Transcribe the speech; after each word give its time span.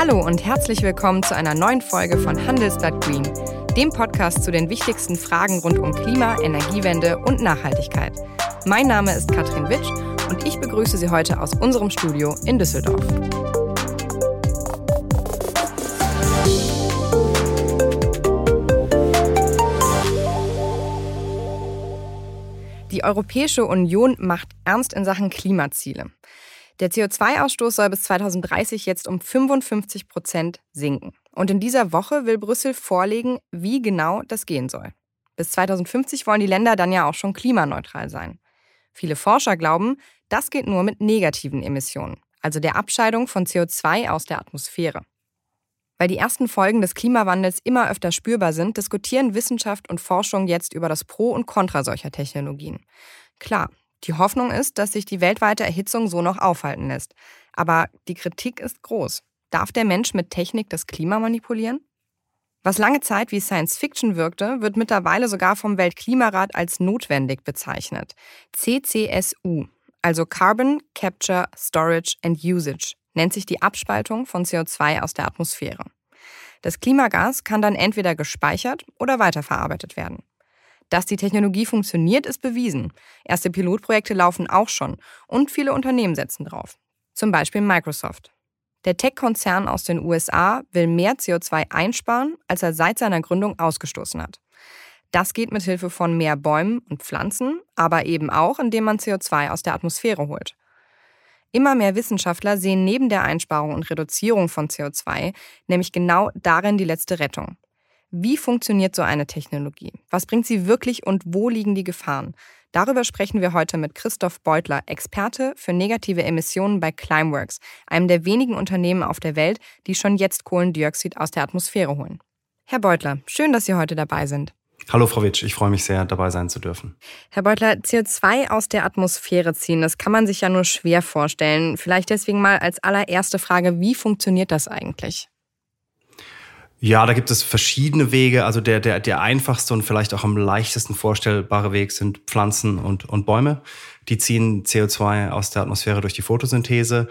Hallo 0.00 0.18
und 0.18 0.42
herzlich 0.42 0.80
willkommen 0.80 1.22
zu 1.22 1.36
einer 1.36 1.54
neuen 1.54 1.82
Folge 1.82 2.16
von 2.16 2.46
Handelsblatt 2.46 3.04
Green, 3.04 3.22
dem 3.76 3.90
Podcast 3.90 4.42
zu 4.42 4.50
den 4.50 4.70
wichtigsten 4.70 5.14
Fragen 5.14 5.58
rund 5.58 5.78
um 5.78 5.92
Klima, 5.92 6.40
Energiewende 6.40 7.18
und 7.18 7.42
Nachhaltigkeit. 7.42 8.14
Mein 8.64 8.86
Name 8.86 9.14
ist 9.14 9.30
Katrin 9.30 9.68
Witsch 9.68 9.90
und 10.30 10.46
ich 10.46 10.58
begrüße 10.58 10.96
Sie 10.96 11.10
heute 11.10 11.38
aus 11.38 11.52
unserem 11.52 11.90
Studio 11.90 12.34
in 12.46 12.58
Düsseldorf. 12.58 13.04
Die 22.90 23.04
Europäische 23.04 23.66
Union 23.66 24.16
macht 24.18 24.48
ernst 24.64 24.94
in 24.94 25.04
Sachen 25.04 25.28
Klimaziele. 25.28 26.06
Der 26.80 26.90
CO2-Ausstoß 26.90 27.72
soll 27.72 27.90
bis 27.90 28.04
2030 28.04 28.86
jetzt 28.86 29.06
um 29.06 29.20
55 29.20 30.08
Prozent 30.08 30.60
sinken. 30.72 31.12
Und 31.32 31.50
in 31.50 31.60
dieser 31.60 31.92
Woche 31.92 32.24
will 32.24 32.38
Brüssel 32.38 32.72
vorlegen, 32.72 33.38
wie 33.50 33.82
genau 33.82 34.22
das 34.22 34.46
gehen 34.46 34.70
soll. 34.70 34.92
Bis 35.36 35.50
2050 35.52 36.26
wollen 36.26 36.40
die 36.40 36.46
Länder 36.46 36.76
dann 36.76 36.90
ja 36.90 37.06
auch 37.06 37.14
schon 37.14 37.34
klimaneutral 37.34 38.08
sein. 38.08 38.40
Viele 38.92 39.14
Forscher 39.14 39.56
glauben, 39.56 39.98
das 40.28 40.50
geht 40.50 40.66
nur 40.66 40.82
mit 40.82 41.00
negativen 41.00 41.62
Emissionen, 41.62 42.20
also 42.40 42.60
der 42.60 42.76
Abscheidung 42.76 43.28
von 43.28 43.46
CO2 43.46 44.08
aus 44.08 44.24
der 44.24 44.40
Atmosphäre. 44.40 45.02
Weil 45.98 46.08
die 46.08 46.16
ersten 46.16 46.48
Folgen 46.48 46.80
des 46.80 46.94
Klimawandels 46.94 47.58
immer 47.62 47.90
öfter 47.90 48.10
spürbar 48.10 48.54
sind, 48.54 48.78
diskutieren 48.78 49.34
Wissenschaft 49.34 49.90
und 49.90 50.00
Forschung 50.00 50.46
jetzt 50.46 50.72
über 50.72 50.88
das 50.88 51.04
Pro 51.04 51.30
und 51.30 51.46
Contra 51.46 51.84
solcher 51.84 52.10
Technologien. 52.10 52.84
Klar, 53.38 53.70
die 54.04 54.14
Hoffnung 54.14 54.50
ist, 54.50 54.78
dass 54.78 54.92
sich 54.92 55.04
die 55.04 55.20
weltweite 55.20 55.64
Erhitzung 55.64 56.08
so 56.08 56.22
noch 56.22 56.38
aufhalten 56.38 56.88
lässt. 56.88 57.14
Aber 57.52 57.88
die 58.08 58.14
Kritik 58.14 58.60
ist 58.60 58.82
groß. 58.82 59.22
Darf 59.50 59.72
der 59.72 59.84
Mensch 59.84 60.14
mit 60.14 60.30
Technik 60.30 60.70
das 60.70 60.86
Klima 60.86 61.18
manipulieren? 61.18 61.80
Was 62.62 62.78
lange 62.78 63.00
Zeit 63.00 63.32
wie 63.32 63.40
Science 63.40 63.78
Fiction 63.78 64.16
wirkte, 64.16 64.60
wird 64.60 64.76
mittlerweile 64.76 65.28
sogar 65.28 65.56
vom 65.56 65.78
Weltklimarat 65.78 66.54
als 66.54 66.78
notwendig 66.78 67.42
bezeichnet. 67.42 68.14
CCSU, 68.52 69.66
also 70.02 70.26
Carbon 70.26 70.82
Capture, 70.94 71.46
Storage 71.56 72.16
and 72.22 72.38
Usage, 72.44 72.94
nennt 73.14 73.32
sich 73.32 73.46
die 73.46 73.62
Abspaltung 73.62 74.26
von 74.26 74.44
CO2 74.44 75.00
aus 75.00 75.14
der 75.14 75.26
Atmosphäre. 75.26 75.84
Das 76.62 76.80
Klimagas 76.80 77.44
kann 77.44 77.62
dann 77.62 77.74
entweder 77.74 78.14
gespeichert 78.14 78.84
oder 78.98 79.18
weiterverarbeitet 79.18 79.96
werden. 79.96 80.22
Dass 80.90 81.06
die 81.06 81.16
Technologie 81.16 81.64
funktioniert, 81.64 82.26
ist 82.26 82.42
bewiesen. 82.42 82.92
Erste 83.24 83.50
Pilotprojekte 83.50 84.12
laufen 84.12 84.50
auch 84.50 84.68
schon 84.68 84.96
und 85.26 85.50
viele 85.50 85.72
Unternehmen 85.72 86.14
setzen 86.14 86.44
drauf. 86.44 86.76
Zum 87.14 87.32
Beispiel 87.32 87.60
Microsoft. 87.60 88.32
Der 88.84 88.96
Tech-Konzern 88.96 89.68
aus 89.68 89.84
den 89.84 90.04
USA 90.04 90.62
will 90.72 90.86
mehr 90.86 91.14
CO2 91.14 91.70
einsparen, 91.70 92.36
als 92.48 92.62
er 92.62 92.72
seit 92.72 92.98
seiner 92.98 93.20
Gründung 93.20 93.58
ausgestoßen 93.58 94.22
hat. 94.22 94.40
Das 95.12 95.34
geht 95.34 95.52
mit 95.52 95.62
Hilfe 95.62 95.90
von 95.90 96.16
mehr 96.16 96.36
Bäumen 96.36 96.78
und 96.88 97.02
Pflanzen, 97.02 97.60
aber 97.74 98.06
eben 98.06 98.30
auch, 98.30 98.58
indem 98.58 98.84
man 98.84 98.98
CO2 98.98 99.50
aus 99.50 99.62
der 99.62 99.74
Atmosphäre 99.74 100.28
holt. 100.28 100.56
Immer 101.52 101.74
mehr 101.74 101.96
Wissenschaftler 101.96 102.56
sehen 102.56 102.84
neben 102.84 103.08
der 103.08 103.22
Einsparung 103.22 103.74
und 103.74 103.90
Reduzierung 103.90 104.48
von 104.48 104.68
CO2 104.68 105.34
nämlich 105.66 105.90
genau 105.92 106.30
darin 106.34 106.78
die 106.78 106.84
letzte 106.84 107.18
Rettung. 107.18 107.56
Wie 108.12 108.36
funktioniert 108.36 108.96
so 108.96 109.02
eine 109.02 109.28
Technologie? 109.28 109.92
Was 110.10 110.26
bringt 110.26 110.44
sie 110.44 110.66
wirklich 110.66 111.06
und 111.06 111.22
wo 111.26 111.48
liegen 111.48 111.76
die 111.76 111.84
Gefahren? 111.84 112.34
Darüber 112.72 113.04
sprechen 113.04 113.40
wir 113.40 113.52
heute 113.52 113.78
mit 113.78 113.94
Christoph 113.94 114.40
Beutler, 114.40 114.80
Experte 114.86 115.52
für 115.56 115.72
negative 115.72 116.24
Emissionen 116.24 116.80
bei 116.80 116.90
Climeworks, 116.90 117.58
einem 117.86 118.08
der 118.08 118.24
wenigen 118.24 118.54
Unternehmen 118.54 119.04
auf 119.04 119.20
der 119.20 119.36
Welt, 119.36 119.60
die 119.86 119.94
schon 119.94 120.16
jetzt 120.16 120.42
Kohlendioxid 120.42 121.18
aus 121.18 121.30
der 121.30 121.44
Atmosphäre 121.44 121.96
holen. 121.96 122.18
Herr 122.66 122.80
Beutler, 122.80 123.18
schön, 123.26 123.52
dass 123.52 123.66
Sie 123.66 123.74
heute 123.74 123.94
dabei 123.94 124.26
sind. 124.26 124.54
Hallo 124.92 125.06
Frau 125.06 125.22
Witsch, 125.22 125.44
ich 125.44 125.54
freue 125.54 125.70
mich 125.70 125.84
sehr, 125.84 126.04
dabei 126.04 126.30
sein 126.30 126.48
zu 126.48 126.58
dürfen. 126.58 126.96
Herr 127.30 127.44
Beutler, 127.44 127.74
CO2 127.74 128.50
aus 128.50 128.68
der 128.68 128.84
Atmosphäre 128.84 129.54
ziehen, 129.54 129.82
das 129.82 129.98
kann 129.98 130.10
man 130.10 130.26
sich 130.26 130.40
ja 130.40 130.48
nur 130.48 130.64
schwer 130.64 131.02
vorstellen. 131.02 131.76
Vielleicht 131.76 132.10
deswegen 132.10 132.40
mal 132.40 132.58
als 132.58 132.82
allererste 132.82 133.38
Frage, 133.38 133.78
wie 133.78 133.94
funktioniert 133.94 134.50
das 134.50 134.66
eigentlich? 134.66 135.28
Ja, 136.82 137.04
da 137.04 137.12
gibt 137.12 137.30
es 137.30 137.42
verschiedene 137.42 138.10
Wege. 138.10 138.46
Also 138.46 138.62
der, 138.62 138.80
der, 138.80 139.00
der 139.00 139.20
einfachste 139.20 139.74
und 139.74 139.82
vielleicht 139.82 140.14
auch 140.14 140.24
am 140.24 140.38
leichtesten 140.38 140.94
vorstellbare 140.94 141.72
Weg 141.72 141.92
sind 141.92 142.18
Pflanzen 142.26 142.78
und, 142.78 143.06
und 143.06 143.26
Bäume. 143.26 143.60
Die 144.08 144.16
ziehen 144.16 144.64
CO2 144.64 145.28
aus 145.28 145.50
der 145.50 145.62
Atmosphäre 145.62 146.00
durch 146.00 146.14
die 146.14 146.22
Photosynthese. 146.22 147.08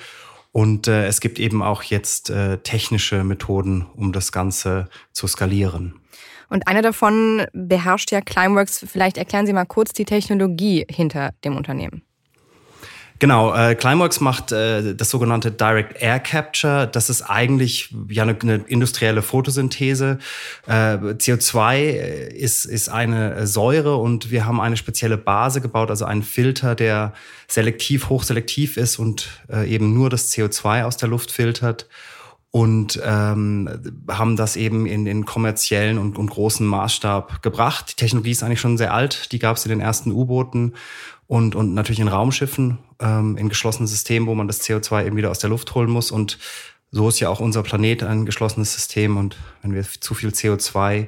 Und 0.52 0.88
äh, 0.88 1.06
es 1.06 1.22
gibt 1.22 1.38
eben 1.38 1.62
auch 1.62 1.84
jetzt 1.84 2.32
äh, 2.32 2.58
technische 2.58 3.24
Methoden, 3.24 3.86
um 3.96 4.12
das 4.12 4.32
Ganze 4.32 4.90
zu 5.14 5.28
skalieren. 5.28 6.02
Und 6.50 6.68
eine 6.68 6.82
davon 6.82 7.46
beherrscht 7.54 8.12
ja 8.12 8.22
Climeworks. 8.22 8.84
Vielleicht 8.92 9.20
erklären 9.20 9.46
Sie 9.46 9.54
mal 9.54 9.66
kurz 9.66 9.94
die 9.94 10.06
Technologie 10.06 10.84
hinter 10.90 11.32
dem 11.44 11.56
Unternehmen. 11.56 12.02
Genau, 13.20 13.54
äh, 13.54 13.76
Climeworks 13.76 14.22
macht 14.22 14.54
äh, 14.54 14.96
das 14.96 15.10
sogenannte 15.10 15.52
Direct 15.52 16.02
Air 16.02 16.22
Capture. 16.22 16.88
Das 16.88 17.10
ist 17.10 17.22
eigentlich 17.22 17.94
ja 18.08 18.24
eine, 18.24 18.38
eine 18.42 18.56
industrielle 18.68 19.22
Photosynthese. 19.22 20.20
Äh, 20.66 20.72
CO2 20.72 21.76
äh, 21.76 22.34
ist, 22.34 22.64
ist 22.64 22.88
eine 22.88 23.46
Säure 23.46 23.98
und 23.98 24.32
wir 24.32 24.46
haben 24.46 24.62
eine 24.62 24.78
spezielle 24.78 25.18
Base 25.18 25.60
gebaut, 25.60 25.90
also 25.90 26.06
einen 26.06 26.24
Filter, 26.24 26.76
der 26.76 27.14
selektiv, 27.50 28.08
hochselektiv 28.08 28.78
ist 28.78 29.00
und 29.00 29.28
äh, 29.52 29.70
eben 29.70 29.94
nur 29.94 30.10
das 30.10 30.32
CO2 30.32 30.86
aus 30.86 30.96
der 30.96 31.10
Luft 31.10 31.32
filtert 31.32 31.90
und 32.52 33.00
ähm, 33.04 33.70
haben 34.10 34.36
das 34.36 34.56
eben 34.56 34.86
in 34.86 35.06
den 35.06 35.26
kommerziellen 35.26 35.98
und, 35.98 36.18
und 36.18 36.30
großen 36.30 36.66
Maßstab 36.66 37.44
gebracht. 37.44 37.92
Die 37.92 37.96
Technologie 37.96 38.32
ist 38.32 38.44
eigentlich 38.44 38.62
schon 38.62 38.78
sehr 38.78 38.94
alt, 38.94 39.32
die 39.34 39.40
gab 39.40 39.58
es 39.58 39.66
in 39.66 39.70
den 39.70 39.82
ersten 39.82 40.12
U-Booten 40.12 40.74
und, 41.30 41.54
und 41.54 41.76
natürlich 41.76 42.00
in 42.00 42.08
Raumschiffen, 42.08 42.80
ähm, 43.00 43.38
in 43.38 43.50
geschlossenen 43.50 43.86
Systemen, 43.86 44.28
wo 44.28 44.34
man 44.34 44.48
das 44.48 44.64
CO2 44.64 45.06
eben 45.06 45.16
wieder 45.16 45.30
aus 45.30 45.38
der 45.38 45.52
Luft 45.52 45.76
holen 45.76 45.90
muss. 45.90 46.10
Und 46.10 46.40
so 46.90 47.08
ist 47.08 47.20
ja 47.20 47.30
auch 47.30 47.40
unser 47.40 47.62
Planet 47.62 48.02
ein 48.02 48.26
geschlossenes 48.26 48.74
System. 48.74 49.16
Und 49.16 49.38
wenn 49.62 49.76
wir 49.76 49.84
zu 49.84 50.16
viel 50.16 50.30
CO2 50.30 51.06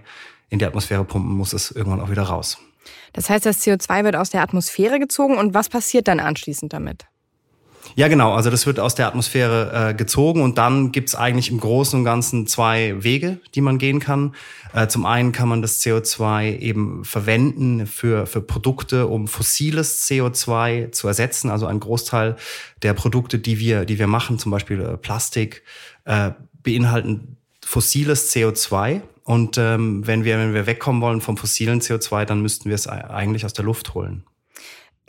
in 0.50 0.60
die 0.60 0.66
Atmosphäre 0.66 1.04
pumpen, 1.06 1.36
muss 1.36 1.54
es 1.54 1.72
irgendwann 1.72 2.02
auch 2.02 2.12
wieder 2.12 2.22
raus. 2.22 2.60
Das 3.14 3.32
heißt, 3.32 3.48
das 3.48 3.66
CO2 3.66 4.04
wird 4.04 4.16
aus 4.16 4.30
der 4.30 4.44
Atmosphäre 4.44 5.00
gezogen 5.00 5.40
und 5.40 5.56
was 5.56 5.70
passiert 5.70 6.08
dann 6.08 6.20
anschließend 6.20 6.72
damit? 6.72 7.08
Ja, 7.96 8.08
genau. 8.08 8.34
Also 8.34 8.50
das 8.50 8.66
wird 8.66 8.80
aus 8.80 8.96
der 8.96 9.08
Atmosphäre 9.08 9.90
äh, 9.90 9.94
gezogen 9.94 10.42
und 10.42 10.58
dann 10.58 10.92
gibt's 10.92 11.16
eigentlich 11.16 11.52
im 11.52 11.60
Großen 11.60 12.00
und 12.00 12.06
Ganzen 12.06 12.48
zwei 12.48 12.96
Wege, 13.04 13.40
die 13.54 13.62
man 13.62 13.78
gehen 13.78 14.00
kann. 14.00 14.34
Äh, 14.74 14.88
zum 14.88 15.06
einen 15.06 15.32
kann 15.32 15.50
man 15.50 15.62
das 15.62 15.82
CO2 15.82 16.58
eben 16.60 17.04
verwenden 17.04 17.88
für, 17.88 18.26
für 18.26 18.42
Produkte, 18.42 19.08
um 19.08 19.28
fossiles 19.28 20.08
CO2 20.08 20.92
zu 20.92 21.08
ersetzen. 21.08 21.50
Also 21.50 21.66
ein 21.66 21.80
Großteil 21.80 22.38
der 22.82 22.94
Produkte, 22.94 23.40
die 23.40 23.60
wir, 23.60 23.86
die 23.86 24.00
wir 24.00 24.08
machen, 24.08 24.40
zum 24.40 24.52
Beispiel 24.52 24.80
äh, 24.82 24.98
Plastik, 24.98 25.64
äh, 26.06 26.32
beinhalten 26.64 27.38
fossiles 27.64 28.34
CO2. 28.34 29.02
Und 29.24 29.58
ähm, 29.58 30.06
wenn, 30.08 30.24
wir, 30.24 30.38
wenn 30.38 30.54
wir 30.54 30.66
wegkommen 30.66 31.02
wollen 31.02 31.22
vom 31.22 31.38
fossilen 31.38 31.82
CO2, 31.82 32.26
dann 32.26 32.42
müssten 32.42 32.70
wir 32.70 32.76
es 32.76 32.88
eigentlich 32.88 33.46
aus 33.46 33.54
der 33.54 33.66
Luft 33.66 33.94
holen. 33.94 34.24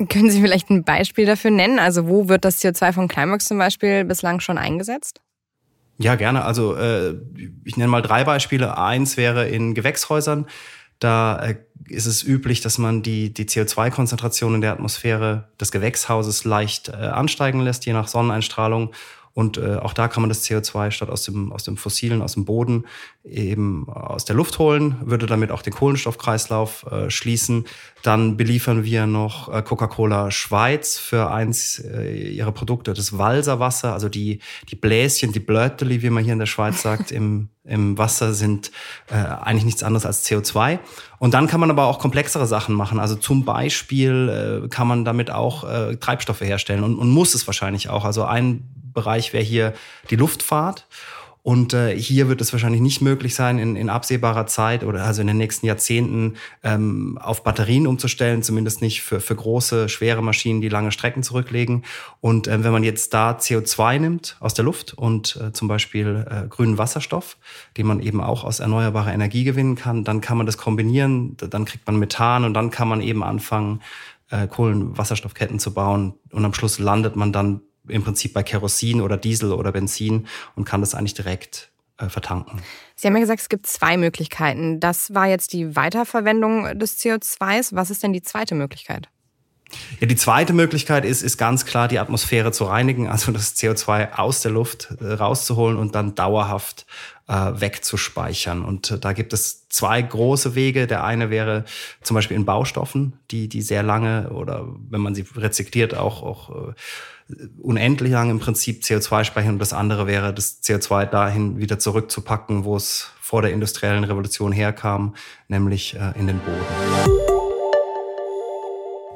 Können 0.08 0.30
Sie 0.30 0.40
vielleicht 0.40 0.70
ein 0.70 0.84
Beispiel 0.84 1.26
dafür 1.26 1.50
nennen? 1.50 1.78
Also 1.78 2.08
wo 2.08 2.28
wird 2.28 2.44
das 2.44 2.62
CO2 2.62 2.92
von 2.92 3.08
Climax 3.08 3.46
zum 3.46 3.58
Beispiel 3.58 4.04
bislang 4.04 4.40
schon 4.40 4.58
eingesetzt? 4.58 5.20
Ja, 5.98 6.14
gerne. 6.14 6.44
Also 6.44 6.74
äh, 6.74 7.14
ich 7.64 7.76
nenne 7.76 7.90
mal 7.90 8.02
drei 8.02 8.24
Beispiele. 8.24 8.76
Eins 8.78 9.16
wäre 9.16 9.48
in 9.48 9.74
Gewächshäusern. 9.74 10.46
Da 10.98 11.38
äh, 11.38 11.56
ist 11.88 12.06
es 12.06 12.22
üblich, 12.22 12.60
dass 12.60 12.78
man 12.78 13.02
die, 13.02 13.32
die 13.34 13.44
CO2-Konzentration 13.44 14.54
in 14.54 14.60
der 14.60 14.72
Atmosphäre 14.72 15.48
des 15.60 15.70
Gewächshauses 15.70 16.44
leicht 16.44 16.88
äh, 16.88 16.92
ansteigen 16.92 17.60
lässt, 17.60 17.86
je 17.86 17.92
nach 17.92 18.08
Sonneneinstrahlung. 18.08 18.92
Und 19.34 19.56
äh, 19.56 19.76
auch 19.76 19.94
da 19.94 20.08
kann 20.08 20.22
man 20.22 20.28
das 20.28 20.44
CO2 20.44 20.90
statt 20.90 21.08
aus 21.08 21.22
dem, 21.22 21.52
aus 21.52 21.64
dem 21.64 21.76
fossilen, 21.76 22.20
aus 22.20 22.34
dem 22.34 22.44
Boden 22.44 22.84
eben 23.24 23.88
aus 23.88 24.24
der 24.24 24.36
Luft 24.36 24.58
holen, 24.58 24.96
würde 25.02 25.26
damit 25.26 25.50
auch 25.50 25.62
den 25.62 25.72
Kohlenstoffkreislauf 25.72 26.84
äh, 26.90 27.10
schließen. 27.10 27.64
Dann 28.02 28.36
beliefern 28.36 28.84
wir 28.84 29.06
noch 29.06 29.48
äh, 29.48 29.62
Coca-Cola 29.62 30.30
Schweiz 30.30 30.98
für 30.98 31.30
eins 31.30 31.78
äh, 31.78 32.30
ihrer 32.30 32.52
Produkte, 32.52 32.92
das 32.92 33.16
Walserwasser, 33.16 33.92
also 33.92 34.08
die, 34.08 34.40
die 34.68 34.76
Bläschen, 34.76 35.32
die 35.32 35.40
Blöteli, 35.40 36.02
wie 36.02 36.10
man 36.10 36.24
hier 36.24 36.34
in 36.34 36.38
der 36.38 36.46
Schweiz 36.46 36.82
sagt, 36.82 37.10
im, 37.10 37.48
im 37.64 37.96
Wasser 37.96 38.34
sind 38.34 38.70
äh, 39.08 39.14
eigentlich 39.14 39.64
nichts 39.64 39.82
anderes 39.82 40.04
als 40.04 40.26
CO2. 40.26 40.78
Und 41.18 41.32
dann 41.32 41.46
kann 41.46 41.60
man 41.60 41.70
aber 41.70 41.86
auch 41.86 42.00
komplexere 42.00 42.46
Sachen 42.46 42.74
machen. 42.74 42.98
Also 42.98 43.14
zum 43.14 43.44
Beispiel 43.46 44.64
äh, 44.64 44.68
kann 44.68 44.88
man 44.88 45.06
damit 45.06 45.30
auch 45.30 45.64
äh, 45.64 45.96
Treibstoffe 45.96 46.40
herstellen 46.42 46.82
und, 46.82 46.96
und 46.96 47.08
muss 47.08 47.34
es 47.34 47.46
wahrscheinlich 47.46 47.88
auch. 47.88 48.04
Also 48.04 48.24
ein 48.24 48.81
Bereich 48.92 49.32
wäre 49.32 49.44
hier 49.44 49.74
die 50.10 50.16
Luftfahrt. 50.16 50.86
Und 51.44 51.74
äh, 51.74 51.98
hier 51.98 52.28
wird 52.28 52.40
es 52.40 52.52
wahrscheinlich 52.52 52.80
nicht 52.80 53.00
möglich 53.00 53.34
sein, 53.34 53.58
in, 53.58 53.74
in 53.74 53.90
absehbarer 53.90 54.46
Zeit 54.46 54.84
oder 54.84 55.04
also 55.04 55.22
in 55.22 55.26
den 55.26 55.38
nächsten 55.38 55.66
Jahrzehnten 55.66 56.36
ähm, 56.62 57.18
auf 57.20 57.42
Batterien 57.42 57.88
umzustellen, 57.88 58.44
zumindest 58.44 58.80
nicht 58.80 59.02
für, 59.02 59.20
für 59.20 59.34
große, 59.34 59.88
schwere 59.88 60.22
Maschinen, 60.22 60.60
die 60.60 60.68
lange 60.68 60.92
Strecken 60.92 61.24
zurücklegen. 61.24 61.84
Und 62.20 62.46
äh, 62.46 62.62
wenn 62.62 62.70
man 62.70 62.84
jetzt 62.84 63.12
da 63.12 63.32
CO2 63.32 63.98
nimmt 63.98 64.36
aus 64.38 64.54
der 64.54 64.64
Luft 64.64 64.94
und 64.94 65.36
äh, 65.42 65.52
zum 65.52 65.66
Beispiel 65.66 66.24
äh, 66.30 66.46
grünen 66.46 66.78
Wasserstoff, 66.78 67.36
den 67.76 67.86
man 67.88 67.98
eben 67.98 68.20
auch 68.20 68.44
aus 68.44 68.60
erneuerbarer 68.60 69.12
Energie 69.12 69.42
gewinnen 69.42 69.74
kann, 69.74 70.04
dann 70.04 70.20
kann 70.20 70.36
man 70.36 70.46
das 70.46 70.58
kombinieren, 70.58 71.36
dann 71.38 71.64
kriegt 71.64 71.88
man 71.88 71.98
Methan 71.98 72.44
und 72.44 72.54
dann 72.54 72.70
kann 72.70 72.86
man 72.86 73.00
eben 73.00 73.24
anfangen, 73.24 73.80
äh, 74.30 74.46
Kohlenwasserstoffketten 74.46 75.58
zu 75.58 75.74
bauen. 75.74 76.14
Und 76.30 76.44
am 76.44 76.54
Schluss 76.54 76.78
landet 76.78 77.16
man 77.16 77.32
dann 77.32 77.62
im 77.88 78.02
Prinzip 78.04 78.32
bei 78.32 78.42
Kerosin 78.42 79.00
oder 79.00 79.16
Diesel 79.16 79.52
oder 79.52 79.72
Benzin 79.72 80.26
und 80.54 80.64
kann 80.64 80.80
das 80.80 80.94
eigentlich 80.94 81.14
direkt 81.14 81.70
äh, 81.98 82.08
vertanken. 82.08 82.60
Sie 82.94 83.06
haben 83.06 83.14
ja 83.14 83.20
gesagt, 83.20 83.40
es 83.40 83.48
gibt 83.48 83.66
zwei 83.66 83.96
Möglichkeiten. 83.96 84.80
Das 84.80 85.14
war 85.14 85.26
jetzt 85.26 85.52
die 85.52 85.74
Weiterverwendung 85.76 86.78
des 86.78 87.00
CO2s. 87.00 87.74
Was 87.74 87.90
ist 87.90 88.02
denn 88.02 88.12
die 88.12 88.22
zweite 88.22 88.54
Möglichkeit? 88.54 89.08
Ja, 90.00 90.06
die 90.06 90.16
zweite 90.16 90.52
Möglichkeit 90.52 91.04
ist, 91.04 91.22
ist 91.22 91.38
ganz 91.38 91.64
klar, 91.64 91.88
die 91.88 91.98
Atmosphäre 91.98 92.52
zu 92.52 92.64
reinigen, 92.64 93.08
also 93.08 93.32
das 93.32 93.56
CO2 93.56 94.14
aus 94.18 94.42
der 94.42 94.52
Luft 94.52 94.94
äh, 95.00 95.12
rauszuholen 95.12 95.78
und 95.78 95.94
dann 95.94 96.14
dauerhaft 96.14 96.86
äh, 97.28 97.32
wegzuspeichern. 97.34 98.64
Und 98.64 98.90
äh, 98.90 98.98
da 98.98 99.12
gibt 99.12 99.32
es 99.32 99.68
zwei 99.68 100.02
große 100.02 100.54
Wege. 100.54 100.86
Der 100.86 101.04
eine 101.04 101.30
wäre 101.30 101.64
zum 102.02 102.14
Beispiel 102.14 102.36
in 102.36 102.44
Baustoffen, 102.44 103.14
die, 103.30 103.48
die 103.48 103.62
sehr 103.62 103.82
lange 103.82 104.30
oder 104.30 104.66
wenn 104.90 105.00
man 105.00 105.14
sie 105.14 105.24
rezykliert, 105.36 105.94
auch, 105.94 106.22
auch 106.22 106.68
äh, 106.68 106.72
unendlich 107.60 108.12
lang 108.12 108.30
im 108.30 108.38
Prinzip 108.38 108.82
CO2 108.82 109.24
speichern. 109.24 109.54
Und 109.54 109.58
das 109.58 109.72
andere 109.72 110.06
wäre, 110.06 110.32
das 110.34 110.62
CO2 110.62 111.06
dahin 111.06 111.58
wieder 111.58 111.78
zurückzupacken, 111.78 112.64
wo 112.64 112.76
es 112.76 113.10
vor 113.20 113.42
der 113.42 113.52
industriellen 113.52 114.04
Revolution 114.04 114.52
herkam, 114.52 115.14
nämlich 115.48 115.96
äh, 115.96 116.18
in 116.18 116.26
den 116.26 116.38
Boden. 116.38 117.12